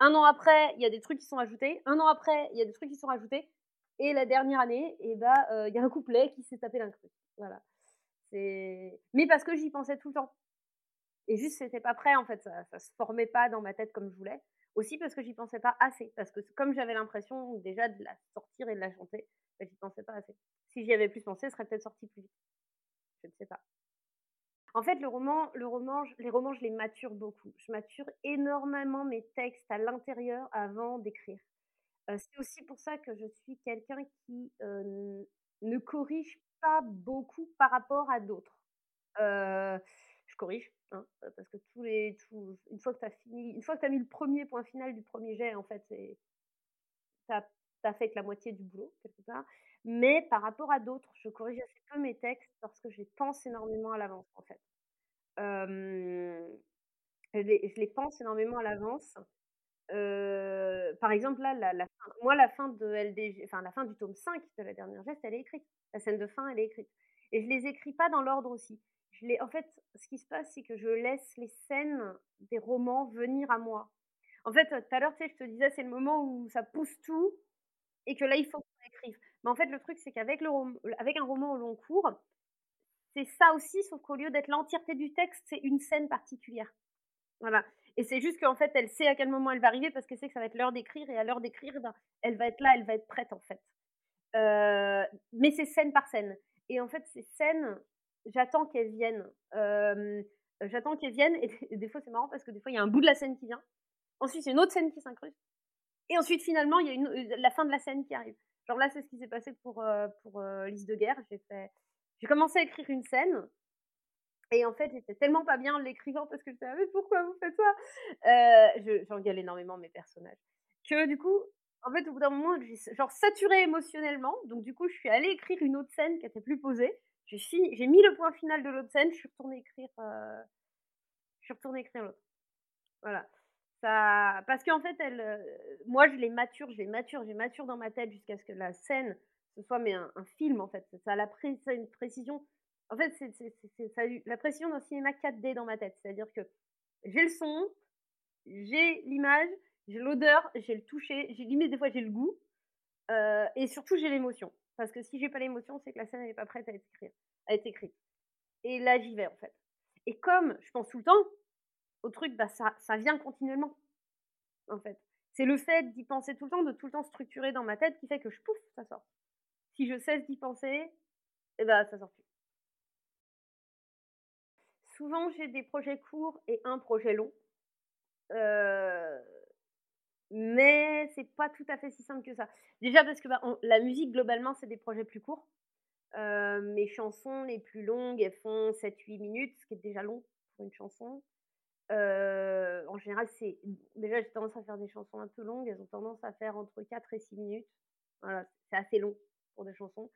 [0.00, 1.82] Un an après, il y a des trucs qui sont ajoutés.
[1.86, 3.48] Un an après, il y a des trucs qui sont rajoutés.
[3.98, 6.58] Et la dernière année, et eh bah, euh, il y a un couplet qui s'est
[6.58, 7.10] tapé l'inclus.
[7.36, 7.62] Voilà.
[8.30, 9.00] C'est...
[9.12, 10.32] Mais parce que j'y pensais tout le temps.
[11.28, 13.92] Et juste, c'était pas prêt, en fait, ça, ça se formait pas dans ma tête
[13.92, 14.40] comme je voulais.
[14.74, 18.16] Aussi parce que j'y pensais pas assez, parce que comme j'avais l'impression déjà de la
[18.32, 20.34] sortir et de la chanter, bah, j'y pensais pas assez.
[20.68, 22.32] si j'y avais plus pensé, ce serait peut-être sorti plus vite.
[23.22, 23.60] Je ne sais pas.
[24.74, 27.52] En fait, le roman, le roman, les romans, je les mature beaucoup.
[27.58, 31.38] Je mature énormément mes textes à l'intérieur avant d'écrire.
[32.08, 38.10] c'est aussi pour ça que je suis quelqu'un qui ne corrige pas beaucoup par rapport
[38.10, 38.58] à d'autres.
[39.18, 42.16] je corrige, hein, parce que tous les,
[42.70, 45.36] une fois que tu as une fois que mis le premier point final du premier
[45.36, 47.46] jet, en fait, tu as,
[47.82, 49.44] as, fait que la moitié du boulot, quelque part.
[49.84, 53.08] Mais par rapport à d'autres, je corrige assez peu mes textes parce que je les
[53.16, 54.60] pense énormément à l'avance, en fait.
[55.36, 56.58] je,
[57.34, 59.14] les, pense énormément à l'avance.
[59.88, 61.86] par exemple, là, la,
[62.22, 65.34] moi, la fin de enfin, la fin du tome 5 de la dernière geste, elle
[65.34, 65.66] est écrite.
[65.92, 66.88] La scène de fin, elle est écrite.
[67.32, 68.80] Et je les écris pas dans l'ordre aussi.
[69.40, 73.50] En fait, ce qui se passe, c'est que je laisse les scènes des romans venir
[73.50, 73.90] à moi.
[74.44, 76.62] En fait, tout à l'heure, tu sais, je te disais, c'est le moment où ça
[76.62, 77.32] pousse tout
[78.06, 79.16] et que là, il faut qu'on écrive.
[79.42, 80.42] Mais en fait, le truc, c'est qu'avec
[80.98, 82.10] avec un roman au long cours,
[83.14, 86.70] c'est ça aussi, sauf qu'au lieu d'être l'entièreté du texte, c'est une scène particulière.
[87.40, 87.64] Voilà.
[87.96, 90.18] Et c'est juste qu'en fait, elle sait à quel moment elle va arriver parce qu'elle
[90.18, 92.60] sait que ça va être l'heure d'écrire et à l'heure d'écrire, ben, elle va être
[92.60, 93.60] là, elle va être prête en fait.
[94.34, 96.36] Euh, mais c'est scène par scène.
[96.68, 97.78] Et en fait, ces scènes,
[98.26, 99.28] j'attends qu'elles viennent.
[99.54, 100.22] Euh,
[100.62, 102.82] j'attends qu'elles viennent et des fois, c'est marrant parce que des fois, il y a
[102.82, 103.62] un bout de la scène qui vient.
[104.20, 105.36] Ensuite, il y a une autre scène qui s'incruste.
[106.10, 107.08] Et ensuite, finalement, il y a une,
[107.38, 108.36] la fin de la scène qui arrive.
[108.66, 111.16] Genre là, c'est ce qui s'est passé pour, euh, pour euh, Lise de guerre.
[111.30, 111.70] J'ai fait...
[112.26, 113.48] commencé à écrire une scène.
[114.52, 117.22] Et en fait, j'étais tellement pas bien en l'écrivant parce que je disais, mais pourquoi
[117.24, 118.28] vous faites ça?
[118.30, 120.38] Euh, J'engueule énormément mes personnages.
[120.88, 121.40] Que du coup,
[121.82, 124.34] en fait, au bout d'un moment, j'ai genre saturé émotionnellement.
[124.46, 126.98] Donc du coup, je suis allée écrire une autre scène qui était plus posée.
[127.26, 129.10] J'ai, j'ai mis le point final de l'autre scène.
[129.10, 130.42] Je suis retournée écrire, euh,
[131.40, 132.18] je suis retournée écrire l'autre.
[133.02, 133.26] Voilà
[134.46, 135.36] parce qu'en fait, elle, euh,
[135.86, 138.44] moi, je les mature, je les mature, je les mature dans ma tête jusqu'à ce
[138.44, 139.14] que la scène
[139.56, 140.84] ce soit mais un, film en fait.
[141.04, 142.44] Ça a la une précision.
[142.90, 145.96] En fait, c'est la précision d'un cinéma 4D dans ma tête.
[146.02, 146.40] C'est-à-dire que
[147.04, 147.68] j'ai le son,
[148.46, 149.48] j'ai l'image,
[149.86, 152.36] j'ai l'odeur, j'ai le toucher, j'ai limite des fois j'ai le goût,
[153.10, 154.52] euh, et surtout j'ai l'émotion.
[154.76, 156.84] Parce que si j'ai pas l'émotion, c'est que la scène n'est pas prête à être,
[156.94, 157.94] écrite, écrite.
[158.64, 159.54] Et là, j'y vais en fait.
[160.06, 161.24] Et comme je pense tout le temps,
[162.02, 163.76] au truc, bah, ça, ça vient continuellement,
[164.68, 164.98] en fait.
[165.32, 167.76] C'est le fait d'y penser tout le temps, de tout le temps structurer dans ma
[167.76, 169.04] tête qui fait que je pouf, ça sort.
[169.76, 170.90] Si je cesse d'y penser,
[171.58, 172.24] eh ben, ça sort plus.
[174.96, 177.32] Souvent, j'ai des projets courts et un projet long.
[178.30, 179.20] Euh,
[180.30, 182.48] mais c'est pas tout à fait si simple que ça.
[182.80, 185.48] Déjà parce que bah, la musique, globalement, c'est des projets plus courts.
[186.16, 190.22] Euh, mes chansons les plus longues, elles font 7-8 minutes, ce qui est déjà long
[190.56, 191.22] pour une chanson
[191.90, 193.58] en général, c'est
[193.96, 196.56] déjà j'ai tendance à faire des chansons un peu longues, elles ont tendance à faire
[196.56, 197.66] entre 4 et 6 minutes.
[198.22, 199.14] Voilà, c'est assez long
[199.54, 200.10] pour des chansons.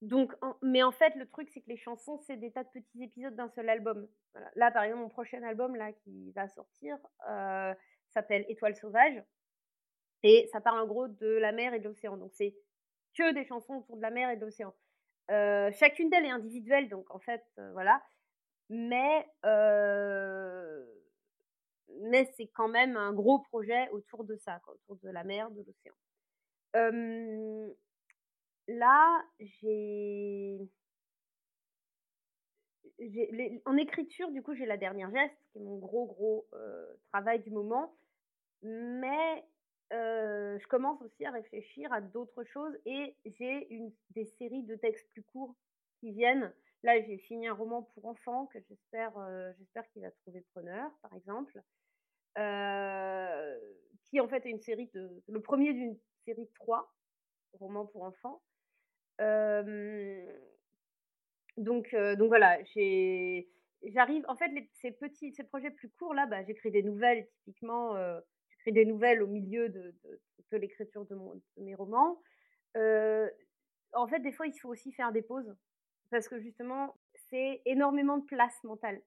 [0.00, 0.32] Donc,
[0.62, 3.34] mais en fait, le truc, c'est que les chansons, c'est des tas de petits épisodes
[3.34, 4.08] d'un seul album.
[4.54, 6.96] Là, par exemple, mon prochain album là qui va sortir
[8.10, 9.22] s'appelle Étoile sauvage
[10.22, 12.16] et ça parle en gros de la mer et de l'océan.
[12.16, 12.54] Donc, c'est
[13.14, 14.74] que des chansons autour de la mer et de l'océan.
[15.28, 18.00] chacune d'elles est individuelle, donc en fait, voilà
[18.68, 19.26] mais,
[22.02, 25.62] mais c'est quand même un gros projet autour de ça, autour de la mer, de
[25.62, 25.94] l'océan.
[28.68, 30.58] Là, j'ai.
[33.64, 36.48] En écriture, du coup, j'ai la dernière geste, qui est mon gros, gros
[37.10, 37.94] travail du moment.
[38.62, 39.44] Mais
[39.92, 43.68] je commence aussi à réfléchir à d'autres choses et j'ai
[44.10, 45.54] des séries de textes plus courts
[46.00, 46.52] qui viennent.
[46.82, 49.52] Là, j'ai fini un roman pour enfants que j'espère euh,
[49.92, 51.60] qu'il va trouver preneur, par exemple,
[52.38, 53.58] euh,
[54.04, 56.94] qui en fait est une série le premier d'une série de trois
[57.54, 58.40] romans pour enfants.
[61.56, 62.58] Donc voilà,
[63.82, 67.94] j'arrive en fait ces petits ces projets plus courts là, bah, j'écris des nouvelles typiquement
[68.50, 69.94] j'écris des nouvelles au milieu de,
[70.52, 71.16] l'écriture de,
[71.56, 72.20] mes romans.
[72.74, 75.54] en fait, des fois, il faut aussi faire des pauses
[76.10, 76.96] parce que justement,
[77.30, 79.00] c'est énormément de place mentale.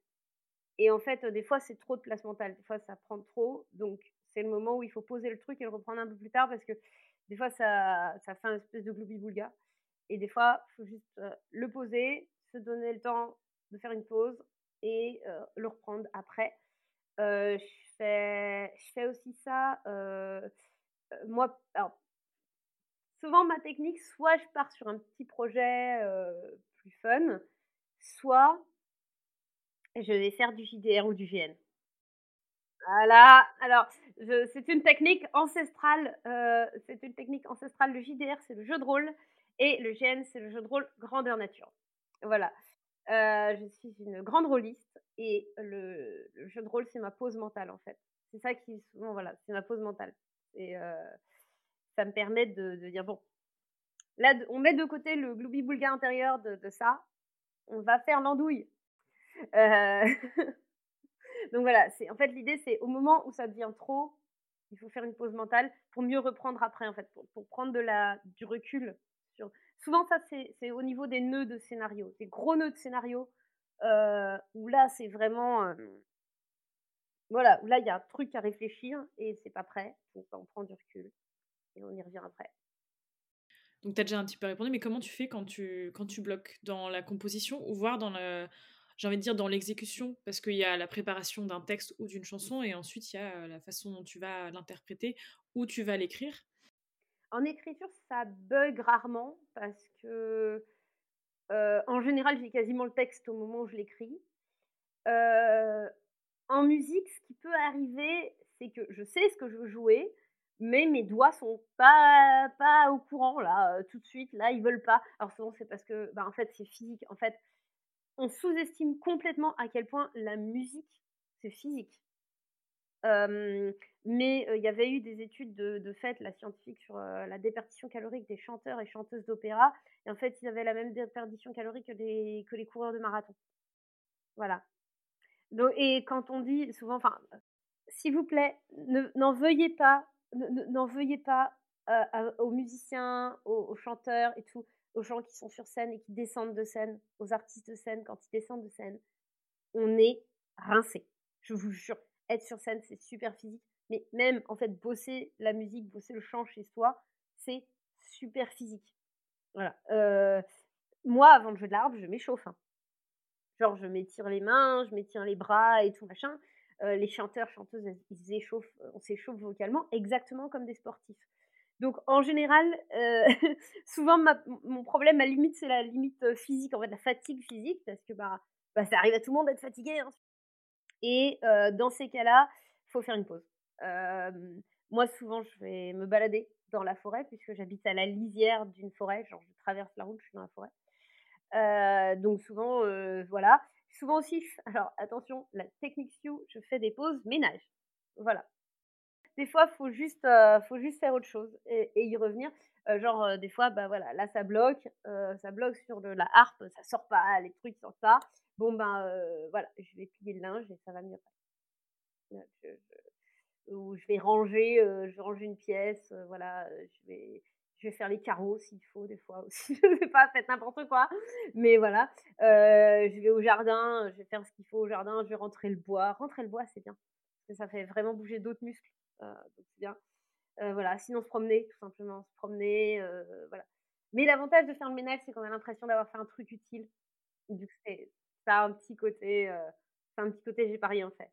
[0.78, 2.56] Et en fait, des fois, c'est trop de place mentale.
[2.56, 3.68] Des fois, ça prend trop.
[3.74, 4.00] Donc,
[4.34, 6.32] c'est le moment où il faut poser le truc et le reprendre un peu plus
[6.32, 6.74] tard parce que
[7.30, 9.52] des fois, ça, ça fait un espèce de gloubi-boulga.
[10.10, 13.38] Et des fois, il faut juste euh, le poser, se donner le temps
[13.72, 14.38] de faire une pause
[14.82, 16.54] et euh, le reprendre après.
[17.20, 19.80] Euh, je, fais, aussi ça.
[21.28, 21.98] moi, alors,
[23.20, 26.02] souvent, ma technique, soit je pars sur un petit projet
[26.78, 27.40] plus fun,
[28.00, 28.60] soit
[29.96, 31.54] je vais faire du JDR ou du GN.
[32.88, 33.86] Voilà, alors
[34.18, 36.18] c'est une technique ancestrale,
[36.88, 37.94] c'est une technique ancestrale.
[37.94, 39.14] Le JDR, c'est le jeu de rôle
[39.62, 41.72] et le GN, c'est le jeu de rôle grandeur nature.
[42.24, 42.52] Voilà.
[43.12, 47.70] Euh, je suis une grande rôliste et le, jeu de rôle, c'est ma pause mentale
[47.70, 48.00] en fait.
[48.32, 50.16] C'est ça qui, souvent, voilà, c'est ma pause mentale.
[50.56, 50.96] Et euh,
[51.96, 53.20] ça me permet de, dire bon,
[54.18, 57.04] là, on met de côté le gloubi boulga intérieur de, ça,
[57.68, 58.68] on va faire l'andouille.
[59.54, 60.06] Euh,
[61.54, 64.18] donc voilà, c'est en fait l'idée c'est au moment où ça devient trop,
[64.72, 67.80] il faut faire une pause mentale pour mieux reprendre après en fait, pour, prendre de
[67.80, 68.98] la du recul.
[69.80, 70.20] Souvent ça
[70.60, 73.30] c'est au niveau des nœuds de scénario, des gros nœuds de scénario
[73.84, 75.74] euh, où là c'est vraiment euh,
[77.30, 80.26] voilà où là il y a un truc à réfléchir et c'est pas prêt, donc
[80.32, 81.10] on prend du recul
[81.76, 82.52] et on y revient après.
[83.84, 86.06] Donc, tu as déjà un petit peu répondu, mais comment tu fais quand tu, quand
[86.06, 88.48] tu bloques Dans la composition ou voir dans le,
[88.98, 92.06] j'ai envie de dire dans l'exécution, parce qu'il y a la préparation d'un texte ou
[92.06, 95.16] d'une chanson, et ensuite il y a la façon dont tu vas l'interpréter
[95.56, 96.36] ou tu vas l'écrire.
[97.32, 100.64] En écriture, ça bug rarement, parce que
[101.52, 104.22] euh, en général, j'ai quasiment le texte au moment où je l'écris.
[105.08, 105.90] Euh,
[106.50, 110.14] en musique, ce qui peut arriver, c'est que je sais ce que je veux jouer,
[110.60, 114.32] mais mes doigts sont pas pas au courant là tout de suite.
[114.34, 115.02] Là ils veulent pas.
[115.20, 117.04] Alors souvent c'est parce que bah, en fait c'est physique.
[117.10, 117.36] En fait
[118.18, 121.04] on sous-estime complètement à quel point la musique
[121.42, 122.01] c'est physique
[123.04, 128.28] mais il y avait eu des études de, fait la scientifique sur la déperdition calorique
[128.28, 129.74] des chanteurs et chanteuses d'opéra
[130.06, 133.00] et en fait ils avaient la même déperdition calorique que les que les coureurs de
[133.00, 133.34] marathon
[134.38, 134.64] voilà
[135.52, 137.18] Donc, et quand on dit souvent enfin
[137.88, 138.56] s'il vous plaît
[139.16, 140.06] n'en veuillez pas
[140.70, 141.54] n'en veuillez pas
[142.38, 146.56] aux musiciens, aux, chanteurs et tout, aux gens qui sont sur scène et qui descendent
[146.56, 149.00] de scène, aux artistes de scène quand ils descendent de scène.
[149.74, 150.22] On est
[150.58, 151.06] rincé.
[151.42, 151.98] Je vous jure,
[152.34, 153.64] être sur scène, c'est super physique.
[153.90, 157.04] Mais même, en fait, bosser la musique, bosser le chant chez soi,
[157.36, 157.66] c'est
[158.00, 158.96] super physique.
[159.54, 159.76] Voilà.
[161.04, 162.48] moi, avant de jouer de l'arbre, je m'échauffe.
[162.48, 162.56] Hein.
[163.60, 166.40] Genre, je m'étire les mains, je m'étire les bras et tout machin.
[166.84, 171.30] Euh, les chanteurs, chanteuses, ils échauffent, euh, on s'échauffe vocalement, exactement comme des sportifs.
[171.80, 172.66] Donc en général,
[172.96, 173.28] euh,
[173.86, 174.18] souvent
[174.64, 178.14] mon problème, ma limite, c'est la limite physique, en fait, la fatigue physique, parce que
[178.14, 178.42] bah,
[178.76, 180.00] bah ça arrive à tout le monde d'être fatigué.
[180.00, 180.10] Hein.
[181.02, 181.40] Et
[181.74, 182.50] dans ces cas-là,
[182.88, 183.46] il faut faire une pause.
[184.92, 188.92] moi, souvent, je vais me balader dans la forêt, puisque j'habite à la lisière d'une
[188.92, 192.16] forêt, genre je traverse la route, je suis dans la forêt.
[192.18, 192.82] donc souvent,
[193.30, 193.62] voilà.
[194.00, 197.62] Souvent aussi, alors attention, la technique Sioux, je fais des pauses ménage.
[198.18, 198.46] Voilà.
[199.38, 202.52] Des fois, faut juste, euh, faut juste faire autre chose et, y revenir.
[202.90, 206.64] Euh, genre, euh, des fois, bah voilà, là ça bloque, ça bloque sur la harpe,
[206.76, 208.20] ça sort pas, les trucs sortent pas.
[208.58, 209.10] Bon ben
[209.52, 211.20] voilà, je vais plier le linge et ça va mieux.
[213.68, 214.78] ou je vais ranger,
[215.10, 217.44] je vais ranger une pièce, voilà, je vais
[217.82, 219.76] je vais faire les carreaux s'il faut des fois aussi.
[219.84, 221.10] je sais pas, faites n'importe quoi.
[221.56, 222.12] Mais voilà,
[222.42, 225.36] euh, je vais au jardin, je vais faire ce qu'il faut au jardin, je vais
[225.36, 226.14] rentrer le bois.
[226.14, 226.96] Rentrer le bois, c'est bien.
[227.56, 228.92] Ça fait vraiment bouger d'autres muscles.
[229.24, 229.98] Euh, donc c'est bien.
[230.62, 233.04] Euh, voilà, sinon se promener, tout simplement, se promener,
[233.50, 233.66] voilà.
[234.14, 236.88] Mais l'avantage de faire le ménage, c'est qu'on a l'impression d'avoir fait un truc utile.
[237.50, 237.74] Du coup,
[238.46, 239.54] ça a un petit côté,
[240.16, 241.32] c'est un petit côté, j'ai pas rien fait.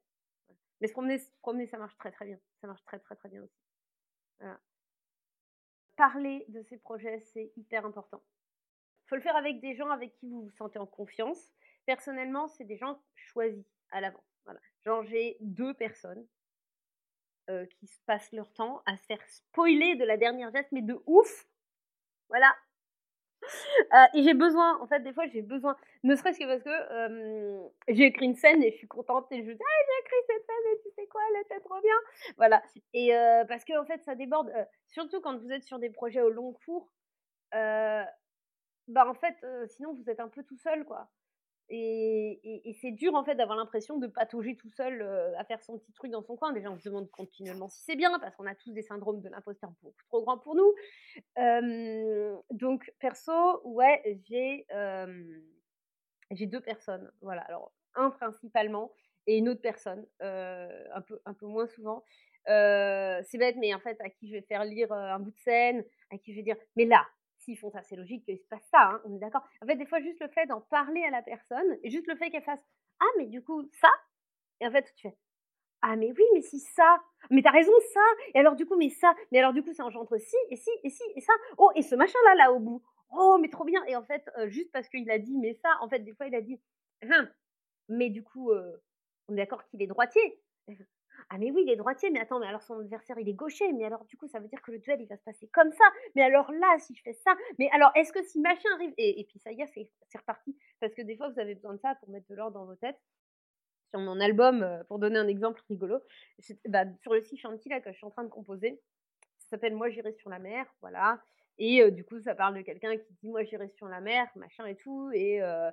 [0.80, 2.38] Mais se promener, se promener, ça marche très très bien.
[2.60, 3.60] Ça marche très très très bien aussi.
[4.38, 4.58] Voilà
[5.98, 8.22] parler de ces projets, c'est hyper important.
[9.06, 11.50] Faut le faire avec des gens avec qui vous vous sentez en confiance.
[11.86, 14.22] Personnellement, c'est des gens choisis à l'avance.
[14.44, 14.60] Voilà.
[14.84, 16.24] Genre, j'ai deux personnes
[17.50, 20.82] euh, qui se passent leur temps à se faire spoiler de la dernière geste, mais
[20.82, 21.48] de ouf.
[22.28, 22.54] Voilà,
[23.94, 27.92] euh, et j'ai besoin, en fait, des fois, j'ai besoin, ne serait-ce que parce que
[27.94, 30.46] j'ai écrit une scène et je suis contente et je dis, ah, j'ai écrit cette
[30.46, 31.96] scène et tu sais quoi, elle était trop bien.
[32.36, 32.62] Voilà.
[32.94, 33.10] Et
[33.48, 34.52] parce que, en fait, ça déborde,
[34.86, 36.90] surtout quand vous êtes sur des projets au long cours,
[37.52, 39.36] bah, en fait,
[39.68, 41.08] sinon, vous êtes un peu tout seul, quoi.
[41.70, 45.02] Et, c'est dur en fait d'avoir l'impression de patauger tout seul
[45.36, 46.52] à faire son petit truc dans son coin.
[46.52, 49.28] Déjà, on se demande continuellement si c'est bien parce qu'on a tous des syndromes de
[49.28, 50.74] l'imposteur beaucoup trop grands pour nous.
[52.50, 54.20] donc, perso, ouais,
[56.30, 57.10] j'ai deux personnes.
[57.20, 58.92] Voilà, alors un principalement
[59.26, 62.02] et une autre personne, un, peu, un peu moins souvent.
[62.46, 65.84] c'est bête, mais en fait, à qui je vais faire lire un bout de scène,
[66.10, 67.06] à qui je vais dire, mais là,
[67.56, 69.42] font ça, c'est logique qu'il se passe ça, hein, on est d'accord.
[69.62, 72.16] En fait, des fois, juste le fait d'en parler à la personne, et juste le
[72.16, 72.64] fait qu'elle fasse
[73.00, 73.88] Ah, mais du coup, ça?
[74.60, 75.16] Et en fait, tu fais
[75.82, 77.02] Ah, mais oui, mais si ça!
[77.30, 78.00] Mais t'as raison, ça!
[78.34, 79.14] Et alors, du coup, mais ça!
[79.32, 81.32] Mais alors, du coup, ça engendre si, et si, et si, et ça!
[81.58, 82.82] Oh, et ce machin-là, là, au bout!
[83.12, 83.84] Oh, mais trop bien!
[83.86, 86.26] Et en fait, euh, juste parce qu'il a dit Mais ça, en fait, des fois,
[86.26, 86.60] il a dit
[87.02, 87.28] Hein,
[87.88, 88.76] mais du coup, euh,
[89.28, 90.40] on est d'accord qu'il est droitier
[91.30, 93.72] Ah mais oui, il est droitier, mais attends, mais alors son adversaire il est gaucher,
[93.72, 95.72] mais alors du coup ça veut dire que le duel il va se passer comme
[95.72, 95.84] ça.
[96.14, 99.24] Mais alors là, si je fais ça, mais alors est-ce que si machin arrive et,
[99.28, 100.56] puis ça y est, c'est reparti.
[100.80, 102.76] Parce que des fois vous avez besoin de ça pour mettre de l'ordre dans vos
[102.76, 103.00] têtes.
[103.90, 105.98] Sur mon album, euh, pour donner un exemple rigolo,
[106.68, 108.80] bah, sur le site Chanty là que je suis en train de composer,
[109.38, 111.20] ça s'appelle Moi j'irai sur la mer, voilà.
[111.58, 114.26] Et euh, du coup ça parle de quelqu'un qui dit Moi j'irai sur la mer,
[114.36, 115.70] machin et tout, et euh,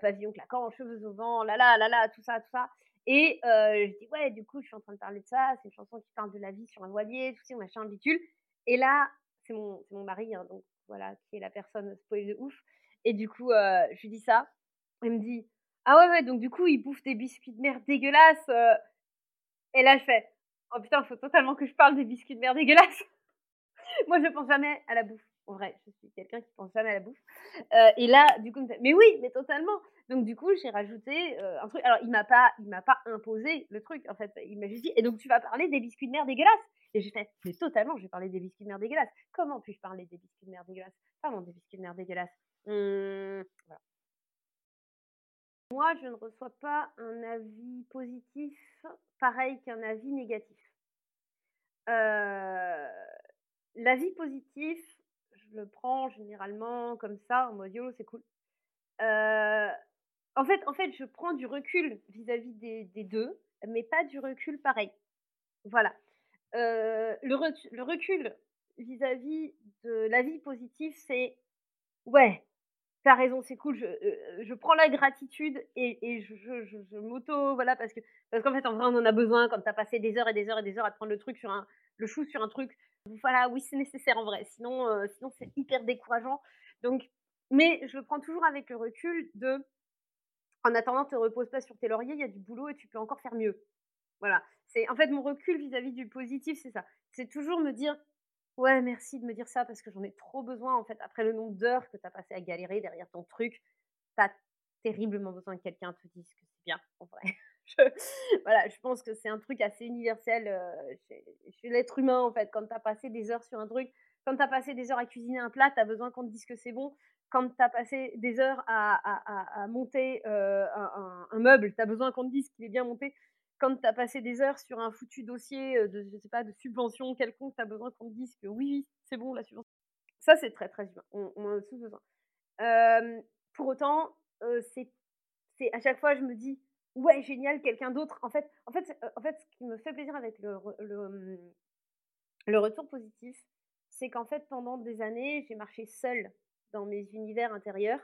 [0.00, 2.68] pavillon claquant, cheveux au vent, là là là là, tout ça, tout ça.
[3.06, 5.54] Et je dis, ouais, du coup, je suis en train de parler de ça.
[5.56, 8.20] C'est une chanson qui parle de la vie sur un voilier, tout ça, machin, bidule.
[8.68, 9.10] Et là,
[9.42, 12.54] c'est mon, mon mari, hein, donc voilà, qui est la personne spoil de ouf.
[13.04, 14.48] Et du coup, je lui dis ça.
[15.02, 15.44] Il me dit,
[15.84, 18.48] ah ouais, ouais, donc du coup, il bouffe des biscuits de mer dégueulasses.
[19.74, 20.28] Et là, je fais,
[20.74, 23.02] oh putain, faut totalement que je parle des biscuits de mer dégueulasses.
[24.08, 25.22] Moi, je pense jamais à la bouffe.
[25.46, 27.18] En vrai, je suis quelqu'un qui pense jamais à la bouffe.
[27.96, 29.80] et là, du coup, mais oui, mais totalement.
[30.08, 31.82] Donc du coup, j'ai rajouté un truc.
[31.84, 34.04] Alors il m'a pas, il m'a pas imposé le truc.
[34.08, 34.92] En fait, il m'a juste dit.
[34.96, 36.60] Et donc tu vas parler des biscuits de mer dégueulasses.
[36.94, 39.08] Et j'ai fait, mais totalement, je vais parler des biscuits de mer dégueulasses.
[39.32, 40.94] Comment puis-je parler des biscuits de mer dégueulasses?
[41.22, 42.30] Pardon, des biscuits de mer dégueulasses.
[42.66, 43.42] Mmh,
[45.72, 48.58] Moi, je ne reçois pas un avis positif
[49.18, 50.58] pareil qu'un avis négatif.
[51.88, 52.88] Euh,
[53.76, 54.78] l'avis positif,
[55.34, 58.22] je le prends généralement comme ça, en mode yo, c'est cool.
[59.00, 59.68] Euh,
[60.36, 64.58] en fait, en fait, je prends du recul vis-à-vis des, deux, mais pas du recul
[64.60, 64.90] pareil.
[65.64, 65.94] Voilà.
[66.54, 68.34] Euh, le, recul
[68.78, 69.54] vis-à-vis
[69.84, 71.36] de la vie positive, c'est
[72.06, 72.42] ouais,
[73.04, 73.76] t'as raison, c'est cool.
[73.76, 78.74] Je, euh, prends la gratitude et, je, m'auto, voilà, parce que parce qu'en fait, en
[78.74, 80.78] vrai, on en a besoin quand t'as passé des heures et des heures et des
[80.78, 82.76] heures à prendre le truc sur un, le chou sur un truc.
[83.22, 84.44] Voilà, oui, c'est nécessaire en vrai.
[84.44, 86.40] Sinon, euh, sinon c'est hyper décourageant.
[86.82, 87.10] Donc,
[87.50, 89.64] mais je le prends toujours avec le recul de
[90.64, 92.86] en attendant, te repose pas sur tes lauriers, il y a du boulot et tu
[92.88, 93.60] peux encore faire mieux.
[94.20, 94.42] Voilà.
[94.68, 96.84] C'est en fait mon recul vis-à-vis du positif, c'est ça.
[97.12, 97.96] C'est toujours me dire
[98.58, 101.24] ouais, merci de me dire ça parce que j'en ai trop besoin en fait après
[101.24, 103.62] le nombre d'heures que tu as passé à galérer derrière ton truc,
[104.16, 104.32] tu as
[104.82, 107.36] terriblement besoin que quelqu'un te dise que c'est bien en vrai.
[108.44, 112.50] voilà, je pense que c'est un truc assez universel euh, chez, l'être humain en fait.
[112.52, 113.90] Quand tu as passé des heures sur un truc,
[114.26, 116.30] quand tu as passé des heures à cuisiner un plat, tu as besoin qu'on te
[116.30, 116.94] dise que c'est bon
[117.32, 120.66] quand tu as passé des heures à, monter euh,
[121.30, 123.14] un, meuble, tu as besoin qu'on te dise qu'il est bien monté.
[123.58, 126.44] Quand tu as passé des heures sur un foutu dossier euh, de, je sais pas,
[126.44, 129.70] de subvention quelconque, tu as besoin qu'on te dise que oui, c'est bon, la subvention.
[130.20, 131.04] Ça, c'est très, très humain.
[131.12, 132.00] On, a tous besoin.
[133.54, 134.90] pour autant, euh, c'est
[135.72, 136.60] à chaque fois, je me dis,
[136.94, 138.18] ouais, génial, quelqu'un d'autre.
[138.22, 141.38] En fait, en, fait, en fait, ce qui me fait plaisir avec le, le,
[142.46, 143.36] le retour positif,
[143.90, 146.32] c'est qu'en fait, pendant des années, j'ai marché seule
[146.72, 148.00] dans mes univers intérieurs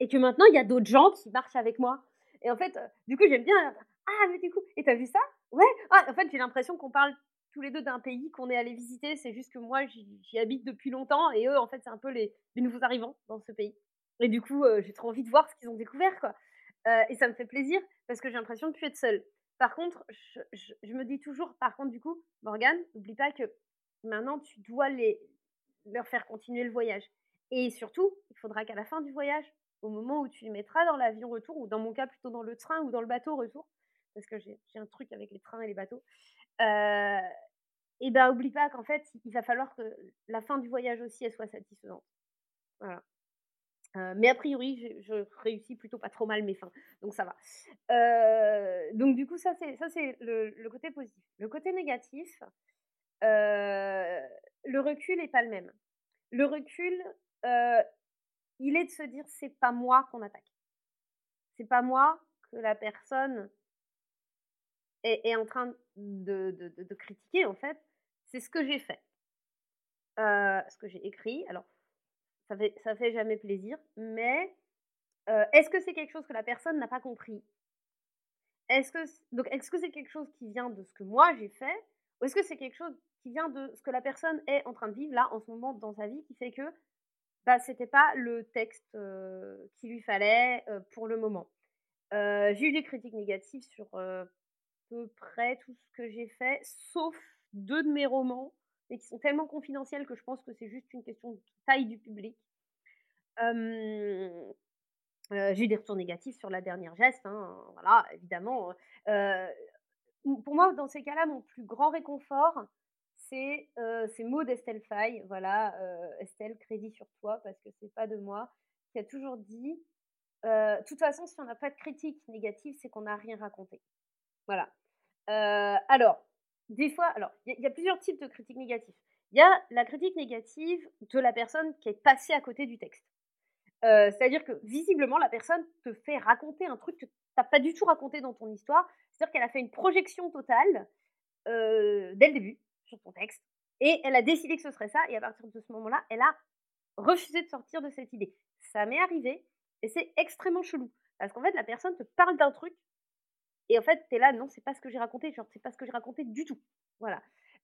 [0.00, 2.04] et que maintenant il y a d'autres gens qui marchent avec moi.
[2.42, 3.74] Et en fait, euh, du coup, j'aime bien.
[4.06, 5.18] Ah, mais du coup, et t'as vu ça?
[5.50, 5.64] Ouais.
[5.90, 7.14] Ah, en fait, j'ai l'impression qu'on parle
[7.52, 9.16] tous les deux d'un pays qu'on est allé visiter.
[9.16, 12.10] C'est juste que moi, j'y habite depuis longtemps et eux, en fait, c'est un peu
[12.10, 13.74] les, nouveaux arrivants dans ce pays.
[14.20, 16.34] Et du coup, euh, j'ai trop envie de voir ce qu'ils ont découvert, quoi.
[16.86, 19.22] Euh, et ça me fait plaisir parce que j'ai l'impression de plus être seule.
[19.58, 20.04] Par contre,
[20.52, 23.52] je, me dis toujours, par contre, du coup, Morgane, n'oublie pas que
[24.02, 24.88] maintenant, tu dois
[25.86, 27.04] leur faire continuer le voyage.
[27.50, 29.44] Et surtout, il faudra qu'à la fin du voyage,
[29.82, 32.42] au moment où tu les mettras dans l'avion retour, ou dans mon cas plutôt dans
[32.42, 33.68] le train ou dans le bateau retour,
[34.14, 36.02] parce que j'ai un truc avec les trains et les bateaux,
[36.60, 37.20] euh,
[38.00, 39.82] et ben oublie pas qu'en fait, il va falloir que
[40.28, 42.04] la fin du voyage aussi, soit satisfaisante.
[42.80, 43.02] Voilà.
[43.96, 46.70] Euh, mais a priori, je, réussis plutôt pas trop mal mes fins,
[47.00, 47.34] donc ça va.
[47.90, 51.22] Euh, donc du coup, ça c'est le, côté positif.
[51.38, 52.42] Le côté négatif,
[53.24, 54.20] euh,
[54.64, 55.72] le recul n'est pas le même.
[56.30, 57.02] Le recul,
[58.58, 60.52] il est de se dire c'est pas moi qu'on attaque.
[61.56, 62.20] C'est pas moi
[62.50, 63.50] que la personne
[65.02, 67.78] est, en train de, de, critiquer en fait.
[68.26, 69.00] C'est ce que j'ai fait.
[70.18, 71.46] ce que j'ai écrit.
[71.48, 71.64] Alors,
[72.48, 74.54] ça fait, ça fait jamais plaisir, mais
[75.52, 77.44] est-ce que c'est quelque chose que la personne n'a pas compris?
[78.70, 78.98] Est-ce que
[79.32, 81.84] donc est-ce que c'est quelque chose qui vient de ce que moi j'ai fait
[82.20, 84.72] ou est-ce que c'est quelque chose qui vient de ce que la personne est en
[84.72, 86.62] train de vivre là en ce moment dans sa vie qui fait que
[87.44, 88.86] bah, c'était pas le texte
[89.76, 91.50] qu'il lui fallait pour le moment?
[92.10, 93.86] j'ai eu des critiques négatives sur
[94.88, 97.16] peu près tout ce que j'ai fait, sauf
[97.52, 98.52] deux de mes romans,
[98.90, 101.86] mais qui sont tellement confidentiels que je pense que c'est juste une question de taille
[101.86, 102.36] du public.
[103.38, 104.44] j'ai
[105.64, 108.74] eu des retours négatifs sur la dernière geste, hein, voilà, évidemment.
[109.04, 112.64] pour moi, dans ces cas-là, mon plus grand réconfort,
[113.16, 113.68] c'est
[114.16, 115.74] ces mots d'Estelle Faye, voilà,
[116.20, 118.50] Estelle, crédit sur toi, parce que c'est pas de moi,
[118.92, 119.78] qui a toujours dit,
[120.44, 123.80] de toute façon, si on n'a pas de critique négative, c'est qu'on n'a rien raconté.
[124.46, 124.68] Voilà.
[125.88, 126.24] alors,
[126.68, 128.94] des fois, alors, il y, a plusieurs types de critiques négatives.
[129.32, 132.78] Il y a la critique négative de la personne qui est passée à côté du
[132.78, 133.04] texte.
[133.82, 137.74] C'est-à-dire que visiblement, la personne te fait raconter un truc que tu n'as pas du
[137.74, 138.88] tout raconté dans ton histoire.
[139.12, 140.88] C'est-à-dire qu'elle a fait une projection totale
[141.46, 143.42] dès le début sur ton texte.
[143.80, 145.00] Et elle a décidé que ce serait ça.
[145.08, 146.36] Et à partir de ce moment-là, elle a
[146.96, 148.34] refusé de sortir de cette idée.
[148.72, 149.44] Ça m'est arrivé.
[149.82, 150.90] Et c'est extrêmement chelou.
[151.18, 152.74] Parce qu'en fait, la personne te parle d'un truc.
[153.68, 155.32] Et en fait, tu es là, non, c'est pas ce que j'ai raconté.
[155.32, 156.58] Genre, c'est pas ce que j'ai raconté du tout.
[157.00, 157.22] Voilà.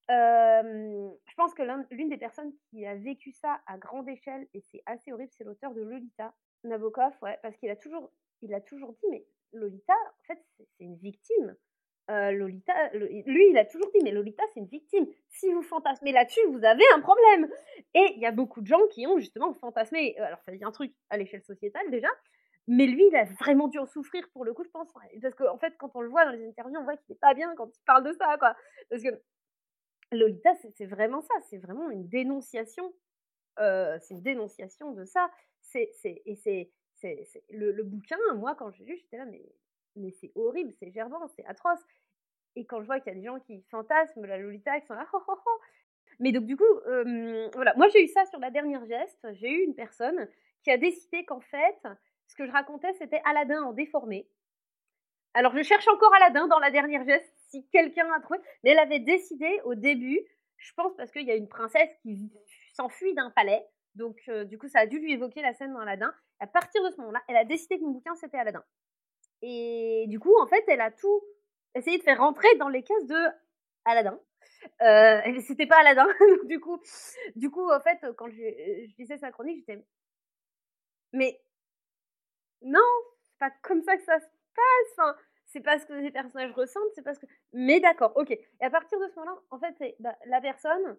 [0.09, 4.83] je pense que l'une des personnes qui a vécu ça à grande échelle, et c'est
[4.87, 6.35] assez horrible, c'est l'auteur de Lolita,
[6.65, 8.11] Nabokov, ouais, parce qu'il a toujours,
[8.53, 11.57] a toujours dit, mais Lolita, en fait, c'est une victime.
[12.09, 15.07] Lolita, lui, il a toujours dit, mais Lolita, c'est une victime.
[15.29, 17.51] Si vous fantasmez là-dessus, vous avez un problème.
[17.95, 20.17] Et il y a beaucoup de gens qui ont justement fantasmé.
[20.19, 22.09] Alors, ça dit un truc à l'échelle sociétale déjà,
[22.67, 24.89] mais lui, il a vraiment dû en souffrir pour le coup, je pense.
[25.21, 27.19] Parce qu'en en fait, quand on le voit dans les interviews, on voit qu'il n'est
[27.19, 28.57] pas bien quand il parle de ça, quoi.
[28.89, 29.21] Parce que
[30.13, 31.35] Lolita, c'est vraiment ça.
[31.51, 32.95] C'est vraiment une dénonciation.
[33.59, 35.31] c'est une dénonciation de ça.
[35.61, 36.71] C'est et c'est
[37.51, 38.17] le, le, bouquin.
[38.37, 39.43] Moi, quand j'ai lu, j'étais là, mais
[39.97, 41.81] mais c'est horrible, c'est gerbant, c'est atroce.
[42.57, 44.95] Et quand je vois qu'il y a des gens qui fantasment la Lolita, qui sont
[44.95, 45.59] là, oh, oh, oh.
[46.21, 46.65] Mais donc, du coup,
[47.55, 47.75] voilà.
[47.77, 49.27] Moi, j'ai eu ça sur la dernière geste.
[49.35, 50.29] J'ai eu une personne
[50.63, 51.79] qui a décidé qu'en fait,
[52.27, 54.29] ce que je racontais, c'était Aladdin en déformé.
[55.35, 58.39] Alors, je cherche encore Aladdin dans la dernière geste, si quelqu'un a trouvé.
[58.63, 60.21] Mais elle avait décidé au début,
[60.57, 62.31] je pense parce qu'il y a une princesse qui
[62.75, 63.65] s'enfuit d'un palais.
[63.95, 66.15] Donc, du coup, ça a dû lui évoquer la scène dans Aladdin.
[66.41, 68.65] À partir de ce moment-là, elle a décidé que mon bouquin, c'était Aladdin.
[69.43, 71.23] Et du coup, en fait, elle a tout
[71.75, 73.19] essayé de faire rentrer dans les cases de
[73.85, 74.19] Aladdin.
[74.83, 76.07] Euh, c'était pas Aladdin.
[76.45, 76.81] du coup,
[77.37, 79.85] du coup, en fait, quand je, je lisais sa chronique, j'étais
[81.15, 81.41] mais
[82.65, 82.81] non,
[83.23, 84.99] c'est pas comme ça que ça se passe.
[84.99, 87.27] Enfin, c'est pas ce que les personnages ressentent, c'est pas ce que.
[87.53, 88.31] Mais d'accord, ok.
[88.31, 90.99] Et à partir de ce moment-là, en fait, bah, la personne,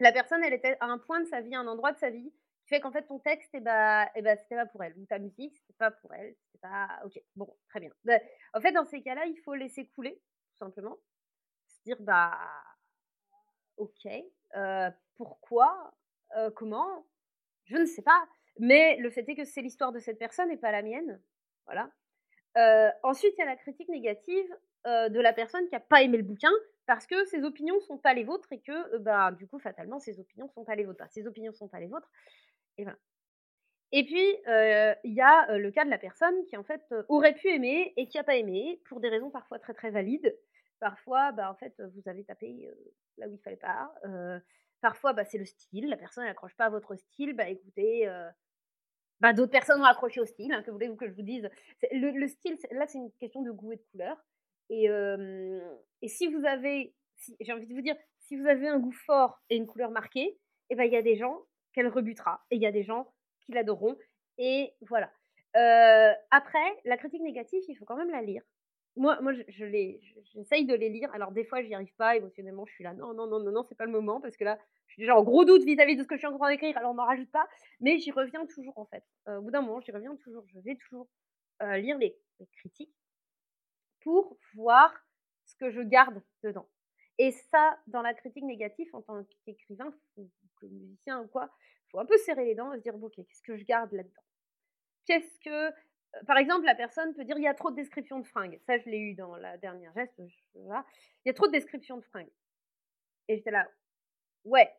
[0.00, 2.32] la personne, elle était à un point de sa vie, un endroit de sa vie
[2.68, 4.96] fait qu'en fait ton texte et eh bah, et eh bah c'était pas pour elle
[4.98, 6.36] ou ta musique c'était pas pour elle
[7.04, 8.18] ok bon très bien bah,
[8.54, 10.20] en fait dans ces cas-là il faut laisser couler
[10.52, 10.98] tout simplement
[11.66, 12.38] se dire bah
[13.76, 14.06] ok
[14.56, 15.94] euh, pourquoi
[16.36, 17.06] euh, comment
[17.64, 18.28] je ne sais pas
[18.58, 21.20] mais le fait est que c'est l'histoire de cette personne et pas la mienne
[21.66, 21.90] voilà
[22.56, 24.48] euh, ensuite il y a la critique négative
[24.86, 26.52] de la personne qui a pas aimé le bouquin
[26.86, 30.18] parce que ses opinions sont pas les vôtres et que bah du coup fatalement ses
[30.18, 31.04] opinions sont pas les vôtres
[31.52, 32.10] sont pas les vôtres
[32.78, 32.86] et
[33.92, 34.26] Et puis,
[35.04, 38.06] il y a le cas de la personne qui, en fait, aurait pu aimer et
[38.06, 40.34] qui n'a pas aimé, pour des raisons parfois très très valides.
[40.80, 42.70] Parfois, bah, en fait, vous avez tapé
[43.16, 43.92] là où il fallait pas.
[44.80, 45.88] parfois, bah, c'est le style.
[45.88, 47.34] La personne n'accroche pas à votre style.
[47.34, 48.08] Bah, écoutez,
[49.20, 50.52] bah, d'autres personnes ont accroché au style.
[50.52, 51.48] Hein, que voulez-vous que je vous dise
[51.92, 54.16] le, style, là, c'est une question de goût et de couleur.
[54.70, 54.86] Et,
[56.02, 56.94] et si vous avez,
[57.40, 60.38] j'ai envie de vous dire, si vous avez un goût fort et une couleur marquée,
[60.70, 61.42] et ben il y a des gens
[61.72, 62.44] qu'elle rebutera.
[62.50, 63.96] Et il y a des gens qui l'adoreront.
[64.36, 65.10] Et voilà.
[65.56, 68.42] Euh, après, la critique négative, il faut quand même la lire.
[68.98, 69.42] Moi, moi je,
[70.34, 71.12] j'essaye de les lire.
[71.14, 72.66] Alors, des fois, j'y arrive pas émotionnellement.
[72.66, 74.58] Je suis là, non, non, non, non, non, c'est pas le moment parce que là,
[74.86, 76.76] je suis déjà en gros doute vis-à-vis de ce que je suis en train d'écrire.
[76.76, 77.48] Alors, on n'en rajoute pas.
[77.80, 79.04] Mais j'y reviens toujours, en fait.
[79.28, 80.44] Euh, au bout d'un moment, j'y reviens toujours.
[80.48, 81.08] Je vais toujours
[81.62, 82.16] euh, lire les,
[82.52, 82.94] critiques
[84.00, 84.94] pour voir
[85.44, 86.68] ce que je garde dedans.
[87.18, 89.92] Et ça, dans la critique négative, en tant qu'écrivain,
[90.62, 91.50] musicien ou quoi,
[91.86, 93.92] il faut un peu serrer les dents et se dire, ok, qu'est-ce que je garde
[93.92, 94.22] là-dedans?
[95.06, 95.74] Qu'est-ce que...
[96.16, 98.58] Euh, par exemple, la personne peut dire, il y a trop de descriptions de fringues.
[98.66, 100.14] Ça, je l'ai eu dans la dernière geste.
[100.54, 100.66] Il
[101.26, 102.30] y a trop de descriptions de fringues.
[103.28, 103.68] Et j'étais là,
[104.44, 104.70] ouais,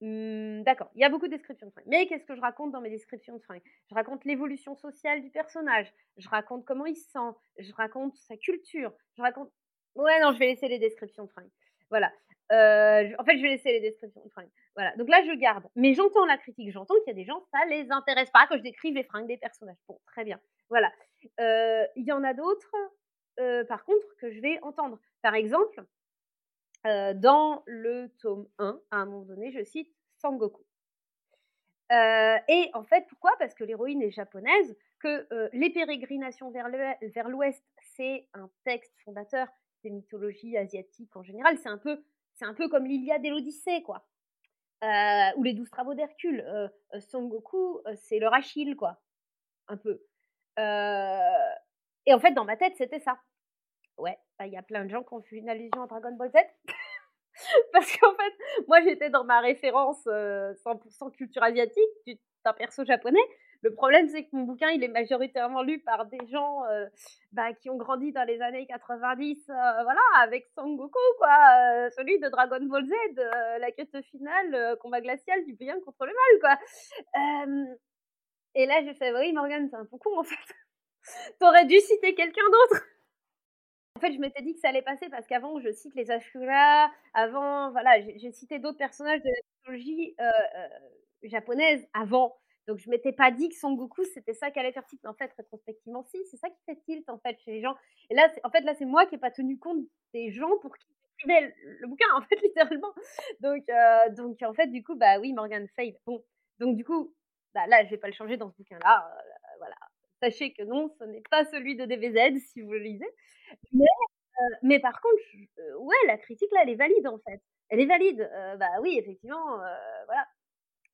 [0.00, 1.88] mmh, d'accord, il y a beaucoup de descriptions de fringues.
[1.88, 3.62] Mais qu'est-ce que je raconte dans mes descriptions de fringues?
[3.90, 5.92] Je raconte l'évolution sociale du personnage.
[6.16, 7.36] Je raconte comment il se sent.
[7.58, 8.92] Je raconte sa culture.
[9.16, 9.50] Je raconte...
[9.96, 11.50] Ouais, non, je vais laisser les descriptions de fringues.
[11.90, 12.12] Voilà.
[12.52, 14.50] Euh, en fait, je vais laisser les descriptions de fringues.
[14.74, 14.96] Voilà.
[14.96, 15.66] Donc là, je garde.
[15.76, 16.70] Mais j'entends la critique.
[16.72, 19.28] J'entends qu'il y a des gens, ça les intéresse pas que je décrive les fringues
[19.28, 19.76] des personnages.
[19.86, 20.40] Bon, très bien.
[20.70, 20.90] Voilà.
[21.38, 22.74] Euh, il y en a d'autres,
[23.38, 24.98] euh, par contre, que je vais entendre.
[25.22, 25.84] Par exemple,
[26.84, 30.64] dans le tome 1, à un moment donné, je cite Sangoku.
[31.90, 33.32] et en fait, pourquoi?
[33.38, 37.62] Parce que l'héroïne est japonaise, que Les pérégrinations vers l'ouest,
[37.96, 39.46] c'est un texte fondateur
[39.82, 41.58] des mythologies asiatiques en général.
[41.58, 44.06] C'est un peu, comme l'Iliade et l'Odyssée, quoi.
[44.82, 46.40] Euh, ou les douze travaux d'Hercule.
[46.40, 49.00] Euh, euh, Son Goku, c'est leur Achille, quoi.
[49.68, 50.00] Un peu.
[50.58, 53.18] Et en fait, dans ma tête, c'était ça.
[53.98, 56.12] Ouais, bah, il y a plein de gens qui ont fait une allusion à Dragon
[56.12, 56.36] Ball Z.
[57.72, 63.20] Parce qu'en fait, moi, j'étais dans ma référence 100% culture asiatique d'un perso japonais.
[63.62, 66.62] Le problème, c'est que mon bouquin, il est majoritairement lu par des gens
[67.32, 72.62] bah, qui ont grandi dans les années 90, voilà, avec Sangoku, quoi, celui de Dragon
[72.62, 72.92] Ball Z,
[73.60, 76.58] la quête finale, combat glacial du bien contre le mal, quoi.
[78.54, 80.36] Et là, j'ai fait, oui, Morgane, c'est un peu con, en fait.
[81.40, 82.84] T'aurais dû citer quelqu'un d'autre.
[83.96, 86.90] En fait, je m'étais dit que ça allait passer parce qu'avant, je cite les Ashura,
[87.12, 90.16] avant, voilà, j'ai cité d'autres personnages de la mythologie
[91.22, 92.40] japonaise avant.
[92.66, 95.04] Donc, je m'étais pas dit que Son Goku, c'était ça qui allait faire tilt.
[95.04, 97.74] En fait, rétrospectivement, si, c'est ça qui fait tilt, en fait, chez les gens.
[98.10, 99.84] Et là, en fait, là, c'est moi qui n'ai pas tenu compte
[100.14, 100.86] des gens pour qui
[101.18, 102.94] j'écrivais le, bouquin, en fait, littéralement.
[103.40, 105.96] Donc, euh, donc, en fait, du coup, bah oui, Morgan fail.
[106.06, 106.22] Bon,
[106.60, 107.12] donc, du coup,
[107.54, 109.10] bah, là, je vais pas le changer dans ce bouquin-là.
[109.12, 109.76] Euh, voilà.
[110.22, 113.08] Sachez que non, ce n'est pas celui de DBZ, si vous le lisez.
[113.72, 115.22] Mais, euh, mais par contre,
[115.78, 117.40] ouais, la critique, là, elle est valide, en fait.
[117.68, 118.28] Elle est valide.
[118.58, 119.56] bah oui, effectivement,
[120.06, 120.26] voilà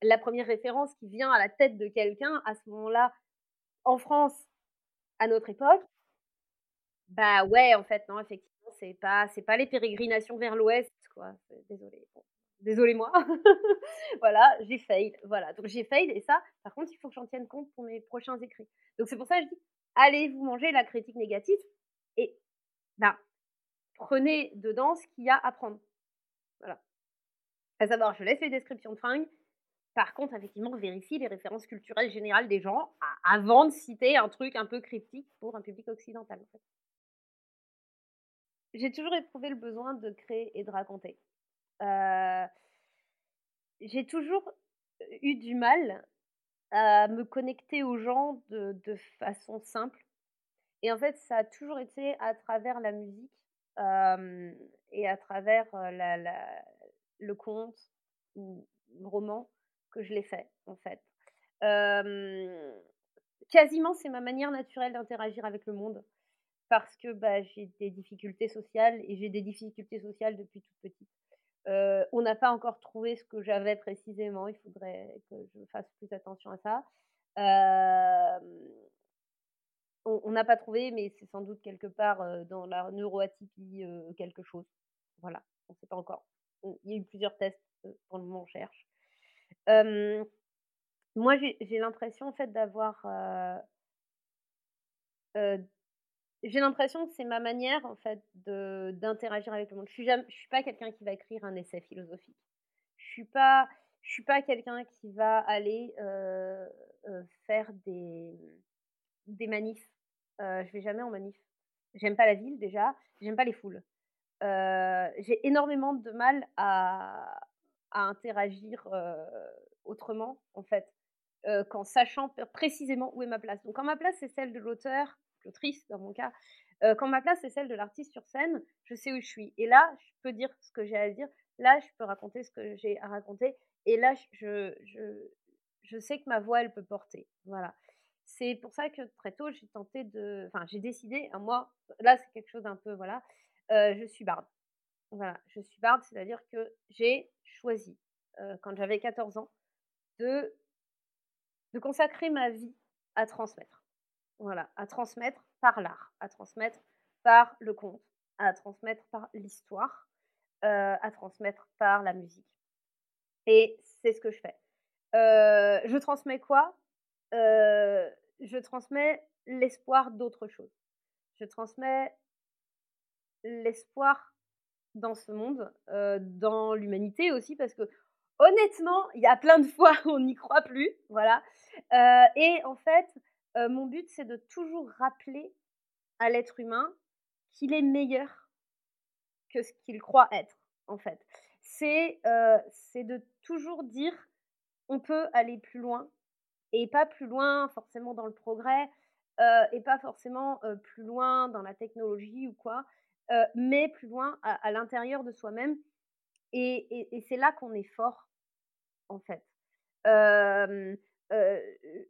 [0.03, 3.13] la première référence qui vient à la tête de quelqu'un à ce moment-là,
[3.85, 4.35] en France,
[5.19, 5.83] à notre époque,
[7.09, 11.33] bah ouais, en fait, non, effectivement, c'est pas, c'est pas les pérégrinations vers l'ouest, quoi.
[11.71, 12.07] Désolée.
[12.67, 13.13] Désolée moi.
[14.21, 15.17] voilà, j'ai fail.
[15.23, 17.85] Voilà, donc j'ai fail et ça, par contre, il faut que j'en tienne compte pour
[17.85, 18.69] mes prochains écrits.
[18.99, 19.63] Donc c'est pour ça que je dis,
[19.95, 21.59] allez vous manger la critique négative
[22.17, 22.37] et
[22.99, 23.17] bah,
[23.95, 25.79] prenez dedans ce qu'il y a à prendre.
[26.59, 26.83] Voilà.
[27.79, 29.29] À savoir, je laisse les descriptions de fringues,
[29.95, 32.93] par contre, effectivement, vérifie les références culturelles générales des gens
[33.23, 36.45] avant de citer un truc un peu cryptique pour un public occidental.
[38.75, 41.17] J'ai toujours éprouvé le besoin de créer et de raconter.
[41.83, 42.47] Euh,
[43.81, 44.51] j'ai toujours
[45.23, 46.05] eu du mal
[46.71, 50.05] à me connecter aux gens de, façon simple.
[50.83, 53.31] Et en fait, ça a toujours été à travers la musique
[53.79, 54.53] euh,
[54.93, 56.25] et à travers euh,
[57.19, 57.91] le conte
[58.35, 58.67] ou
[59.01, 59.49] le roman
[59.91, 61.01] que je l'ai fait, en fait.
[63.51, 66.05] quasiment, c'est ma manière naturelle d'interagir avec le monde
[66.69, 71.09] parce que bah, j'ai des difficultés sociales et j'ai des difficultés sociales depuis toute petite.
[71.67, 76.13] On n'a pas encore trouvé ce que j'avais précisément, il faudrait que je fasse plus
[76.13, 76.85] attention à ça.
[80.05, 83.85] on n'a pas trouvé, mais c'est sans doute quelque part dans la neuroatypie
[84.17, 84.67] quelque chose.
[85.21, 86.25] Voilà, on ne sait pas encore.
[86.63, 87.61] Il y a eu plusieurs tests,
[88.09, 88.87] pour le moment cherche
[91.17, 93.01] moi, j'ai l'impression, d'avoir,
[96.49, 99.89] j'ai l'impression que c'est ma manière, en fait, d'interagir avec le monde.
[99.89, 102.37] Je suis je suis pas quelqu'un qui va écrire un essai philosophique.
[102.97, 103.69] Je suis pas
[104.03, 105.95] je suis pas quelqu'un qui va aller,
[107.47, 108.39] faire des
[109.27, 109.91] des manifs.
[110.41, 111.37] je vais jamais en manif.
[111.95, 113.83] J'aime pas la ville déjà, j'aime pas les foules.
[114.41, 117.41] j'ai énormément de mal à
[117.93, 118.87] à interagir
[119.85, 120.87] autrement, en fait,
[121.71, 123.63] qu'en sachant précisément où est ma place.
[123.65, 126.33] Donc, quand ma place, c'est celle de l'auteur, l'autrice dans mon cas,
[126.99, 129.55] quand ma place, c'est celle de l'artiste sur scène, je sais où je suis.
[129.57, 131.29] Et là, je peux dire ce que j'ai à dire.
[131.59, 133.57] Là, je peux raconter ce que j'ai à raconter.
[133.87, 135.31] Et là, je, je,
[135.85, 137.27] je sais que ma voix, elle peut porter.
[137.47, 137.75] Voilà.
[138.27, 140.51] C'est pour ça que très tôt, j'ai tenté de.
[140.53, 142.93] Enfin, j'ai décidé, à moi, là, c'est quelque chose d'un peu.
[142.93, 143.23] Voilà.
[143.71, 144.45] je suis barde.
[145.13, 147.97] Voilà, je suis barde, c'est-à-dire que j'ai choisi,
[148.61, 149.51] quand j'avais 14 ans,
[150.19, 150.53] de,
[151.73, 152.75] de consacrer ma vie
[153.15, 153.76] à transmettre.
[154.39, 156.79] Voilà, à transmettre par l'art, à transmettre
[157.23, 158.03] par le conte,
[158.39, 160.09] à transmettre par l'histoire,
[160.63, 162.47] à transmettre par la musique.
[163.47, 164.57] Et c'est ce que je fais.
[165.15, 166.77] je transmets quoi?
[167.33, 170.71] Je transmets l'espoir d'autre chose.
[171.41, 172.15] Je transmets
[173.43, 174.35] l'espoir
[174.95, 175.73] dans ce monde,
[176.21, 177.89] dans l'humanité aussi, parce que
[178.39, 181.43] honnêtement, il y a plein de fois où on n'y croit plus, voilà.
[182.37, 183.07] et en fait,
[183.57, 185.55] mon but, c'est de toujours rappeler
[186.19, 186.95] à l'être humain
[187.53, 188.51] qu'il est meilleur
[189.51, 191.25] que ce qu'il croit être, en fait.
[191.63, 192.21] C'est
[192.71, 194.13] c'est de toujours dire,
[194.89, 196.11] on peut aller plus loin,
[196.73, 198.91] et pas plus loin forcément dans le progrès,
[199.73, 202.85] et pas forcément plus loin dans la technologie ou quoi,
[203.55, 205.77] mais plus loin à, l'intérieur de soi-même.
[206.53, 208.29] Et, c'est là qu'on est fort,
[209.09, 209.43] en fait.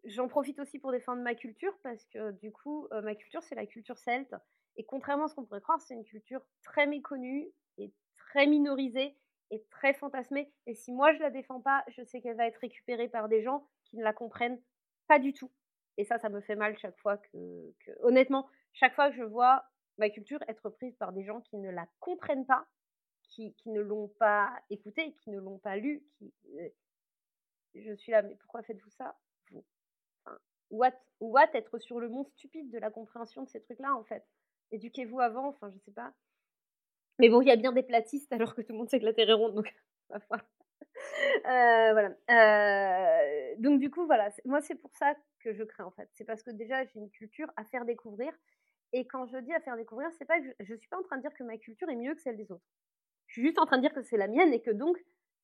[0.05, 3.67] J'en profite aussi pour défendre ma culture parce que du coup, ma culture, c'est la
[3.67, 4.35] culture celte.
[4.77, 7.49] Et contrairement à ce qu'on pourrait croire, c'est une culture très méconnue
[7.79, 9.17] et très minorisée
[9.51, 10.53] et très fantasmée.
[10.67, 13.43] Et si moi je la défends pas, je sais qu'elle va être récupérée par des
[13.43, 14.61] gens qui ne la comprennent
[15.09, 15.51] pas du tout.
[15.97, 19.65] Et ça, ça me fait mal chaque fois que honnêtement, chaque fois que je vois
[19.99, 22.67] ma culture être prise par des gens qui ne la comprennent pas,
[23.31, 26.05] qui, ne l'ont pas écoutée, qui ne l'ont pas lu.
[26.19, 26.33] Qui,
[27.75, 29.17] je suis là, mais pourquoi faites-vous ça
[29.51, 29.65] Vous?
[30.71, 34.25] what, what être sur le monde stupide de la compréhension de ces trucs-là, en fait?
[34.73, 36.13] Éduquez-vous avant, enfin, je sais pas.
[37.19, 39.05] Mais bon, il y a bien des platistes alors que tout le monde sait que
[39.05, 39.75] la Terre est ronde, donc
[40.11, 40.19] euh,
[41.93, 42.15] voilà.
[42.31, 44.31] Euh, donc du coup, voilà.
[44.45, 46.09] Moi, c'est pour ça que je crée en fait.
[46.13, 48.33] C'est parce que déjà, j'ai une culture à faire découvrir.
[48.93, 51.03] Et quand je dis à faire découvrir, c'est pas que je, je suis pas en
[51.03, 52.65] train de dire que ma culture est mieux que celle des autres.
[53.27, 54.97] Je suis juste en train de dire que c'est la mienne et que donc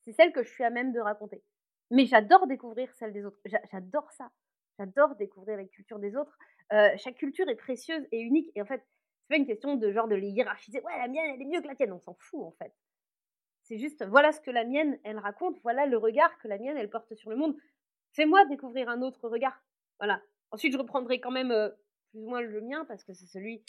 [0.03, 1.43] c'est celle que je suis à même de raconter.
[1.91, 3.39] Mais j'adore découvrir celle des autres.
[3.71, 4.31] J'adore ça.
[4.79, 6.37] J'adore découvrir les cultures des autres.
[6.73, 8.51] Euh, chaque culture est précieuse et unique.
[8.55, 8.83] Et en fait,
[9.23, 10.81] c'est pas une question de genre de les hiérarchiser.
[10.83, 11.93] Ouais, la mienne, elle est mieux que la tienne.
[11.93, 12.73] On s'en fout en fait.
[13.63, 15.59] C'est juste, voilà ce que la mienne, elle raconte.
[15.63, 17.57] Voilà le regard que la mienne, elle porte sur le monde.
[18.13, 19.63] Fais-moi découvrir un autre regard.
[19.99, 20.21] Voilà.
[20.51, 21.71] Ensuite, je reprendrai quand même euh,
[22.11, 23.63] plus ou moins le mien parce que c'est celui,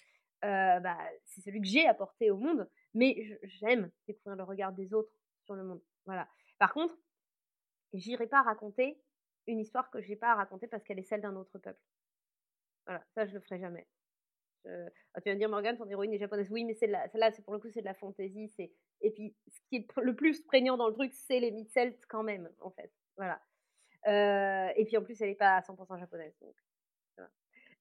[0.44, 2.68] euh, bah, c'est celui que j'ai apporté au monde.
[2.94, 5.12] Mais j'aime découvrir le regard des autres
[5.46, 5.82] sur le monde.
[6.06, 6.28] Voilà.
[6.58, 6.96] Par contre,
[7.94, 9.00] j'irai pas raconter
[9.48, 11.82] une histoire que j'ai pas à raconter parce qu'elle est celle d'un autre peuple.
[12.86, 13.88] Voilà, ça je le ferai jamais.
[14.66, 16.50] Ah, tu vas me dire Morgane, ton héroïne est japonaise.
[16.50, 18.52] Oui, mais celle-là, c'est pour le coup c'est de la fantaisie.
[19.02, 22.06] Et puis ce qui est le plus prégnant dans le truc, c'est les mythes celtes
[22.08, 22.92] quand même, en fait.
[23.18, 23.42] Voilà.
[24.08, 26.36] Euh, et puis en plus, elle n'est pas à 100% japonaise.
[26.42, 26.56] Donc,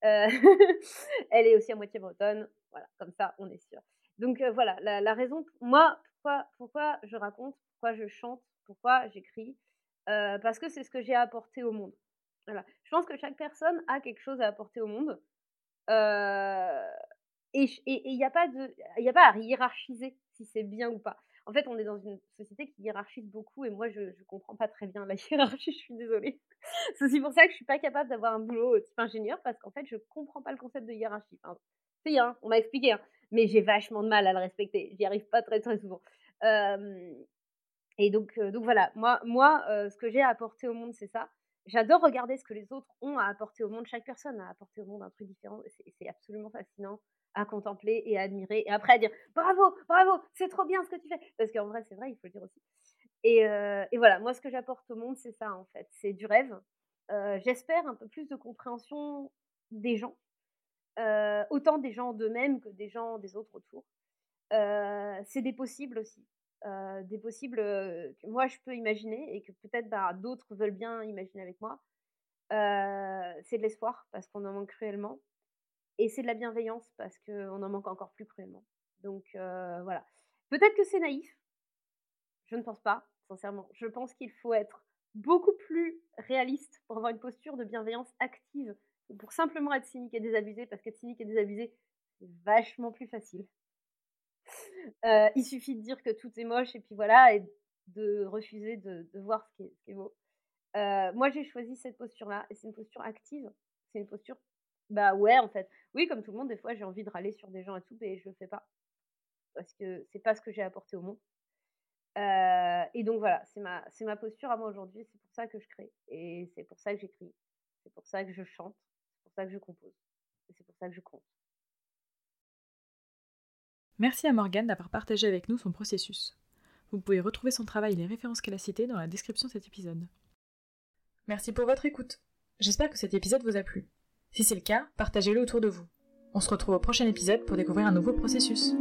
[0.05, 0.27] euh,
[1.31, 2.49] elle est aussi à moitié bretonne.
[2.71, 3.81] Voilà, comme ça, on est sûr.
[4.17, 9.07] Donc euh, voilà, la, la, raison, moi, pourquoi, pourquoi je raconte, pourquoi je chante, pourquoi
[9.09, 9.57] j'écris,
[10.05, 11.93] parce que c'est ce que j'ai à apporter au monde.
[12.47, 15.19] Je pense que chaque personne a quelque chose à apporter au monde.
[15.89, 21.17] et il n'y a, pas a pas à hiérarchiser si c'est bien ou pas.
[21.45, 24.55] En fait, on est dans une société qui hiérarchise beaucoup et moi, je ne comprends
[24.55, 26.39] pas très bien la hiérarchie, je suis désolée.
[26.95, 29.57] c'est aussi pour ça que je suis pas capable d'avoir un boulot type ingénieur parce
[29.59, 31.37] qu'en fait, je comprends pas le concept de hiérarchie.
[31.43, 31.57] Enfin,
[32.05, 33.01] si, hein, on m'a expliqué, hein,
[33.31, 34.95] mais j'ai vachement de mal à le respecter.
[34.97, 36.01] J'y arrive pas très souvent.
[37.97, 41.29] Et donc, donc voilà, moi, moi ce que j'ai à apporter au monde, c'est ça.
[41.65, 43.85] J'adore regarder ce que les autres ont à apporter au monde.
[43.87, 45.61] Chaque personne a apporté au monde un truc différent.
[45.97, 46.99] C'est absolument fascinant
[47.35, 48.63] à contempler et à admirer.
[48.65, 51.19] Et après à dire bravo, bravo, c'est trop bien ce que tu fais.
[51.37, 52.61] Parce qu'en vrai, c'est vrai, il faut le dire aussi.
[53.23, 55.87] Et, et voilà, moi, ce que j'apporte au monde, c'est ça en fait.
[55.91, 56.53] C'est du rêve.
[57.09, 59.31] J'espère un peu plus de compréhension
[59.71, 60.17] des gens.
[61.49, 63.85] autant des gens d'eux-mêmes que des gens des autres autour.
[64.51, 66.25] c'est des possibles aussi.
[66.65, 71.03] Euh, des possibles que moi je peux imaginer et que peut-être bah, d'autres veulent bien
[71.03, 71.81] imaginer avec moi.
[72.53, 75.19] Euh, c'est de l'espoir parce qu'on en manque cruellement.
[75.97, 78.63] Et c'est de la bienveillance parce qu'on en manque encore plus cruellement.
[79.01, 80.05] Donc euh, voilà.
[80.49, 81.37] Peut-être que c'est naïf.
[82.45, 83.67] Je ne pense pas, sincèrement.
[83.73, 84.85] Je pense qu'il faut être
[85.15, 88.73] beaucoup plus réaliste pour avoir une posture de bienveillance active
[89.19, 91.73] pour simplement être cynique et désabusé parce qu'être cynique et désabusé,
[92.19, 93.45] c'est vachement plus facile.
[95.05, 97.45] Euh, il suffit de dire que tout est moche et puis voilà, et
[97.87, 100.15] de refuser de, voir ce qui est, beau.
[100.75, 103.51] Euh, moi, j'ai choisi cette posture-là, et c'est une posture active.
[103.91, 104.37] C'est une posture,
[104.89, 105.69] bah ouais, en fait.
[105.93, 107.81] Oui, comme tout le monde, des fois, j'ai envie de râler sur des gens et
[107.81, 108.67] tout, mais je le fais pas.
[109.53, 111.19] Parce que c'est pas ce que j'ai apporté au monde.
[112.17, 115.47] Euh, et donc voilà, c'est ma, c'est ma posture à moi aujourd'hui, c'est pour ça
[115.47, 117.33] que je crée, et c'est pour ça que j'écris,
[117.81, 118.75] c'est pour ça que je chante,
[119.15, 119.95] c'est pour ça que je compose,
[120.47, 121.23] et c'est pour ça que je compte.
[124.03, 126.35] Merci à Morgane d'avoir partagé avec nous son processus.
[126.91, 129.53] Vous pouvez retrouver son travail et les références qu'elle a citées dans la description de
[129.53, 130.05] cet épisode.
[131.29, 132.19] Merci pour votre écoute.
[132.59, 133.87] J'espère que cet épisode vous a plu.
[134.33, 135.85] Si c'est le cas, partagez-le autour de vous.
[136.33, 138.73] On se retrouve au prochain épisode pour découvrir un nouveau processus.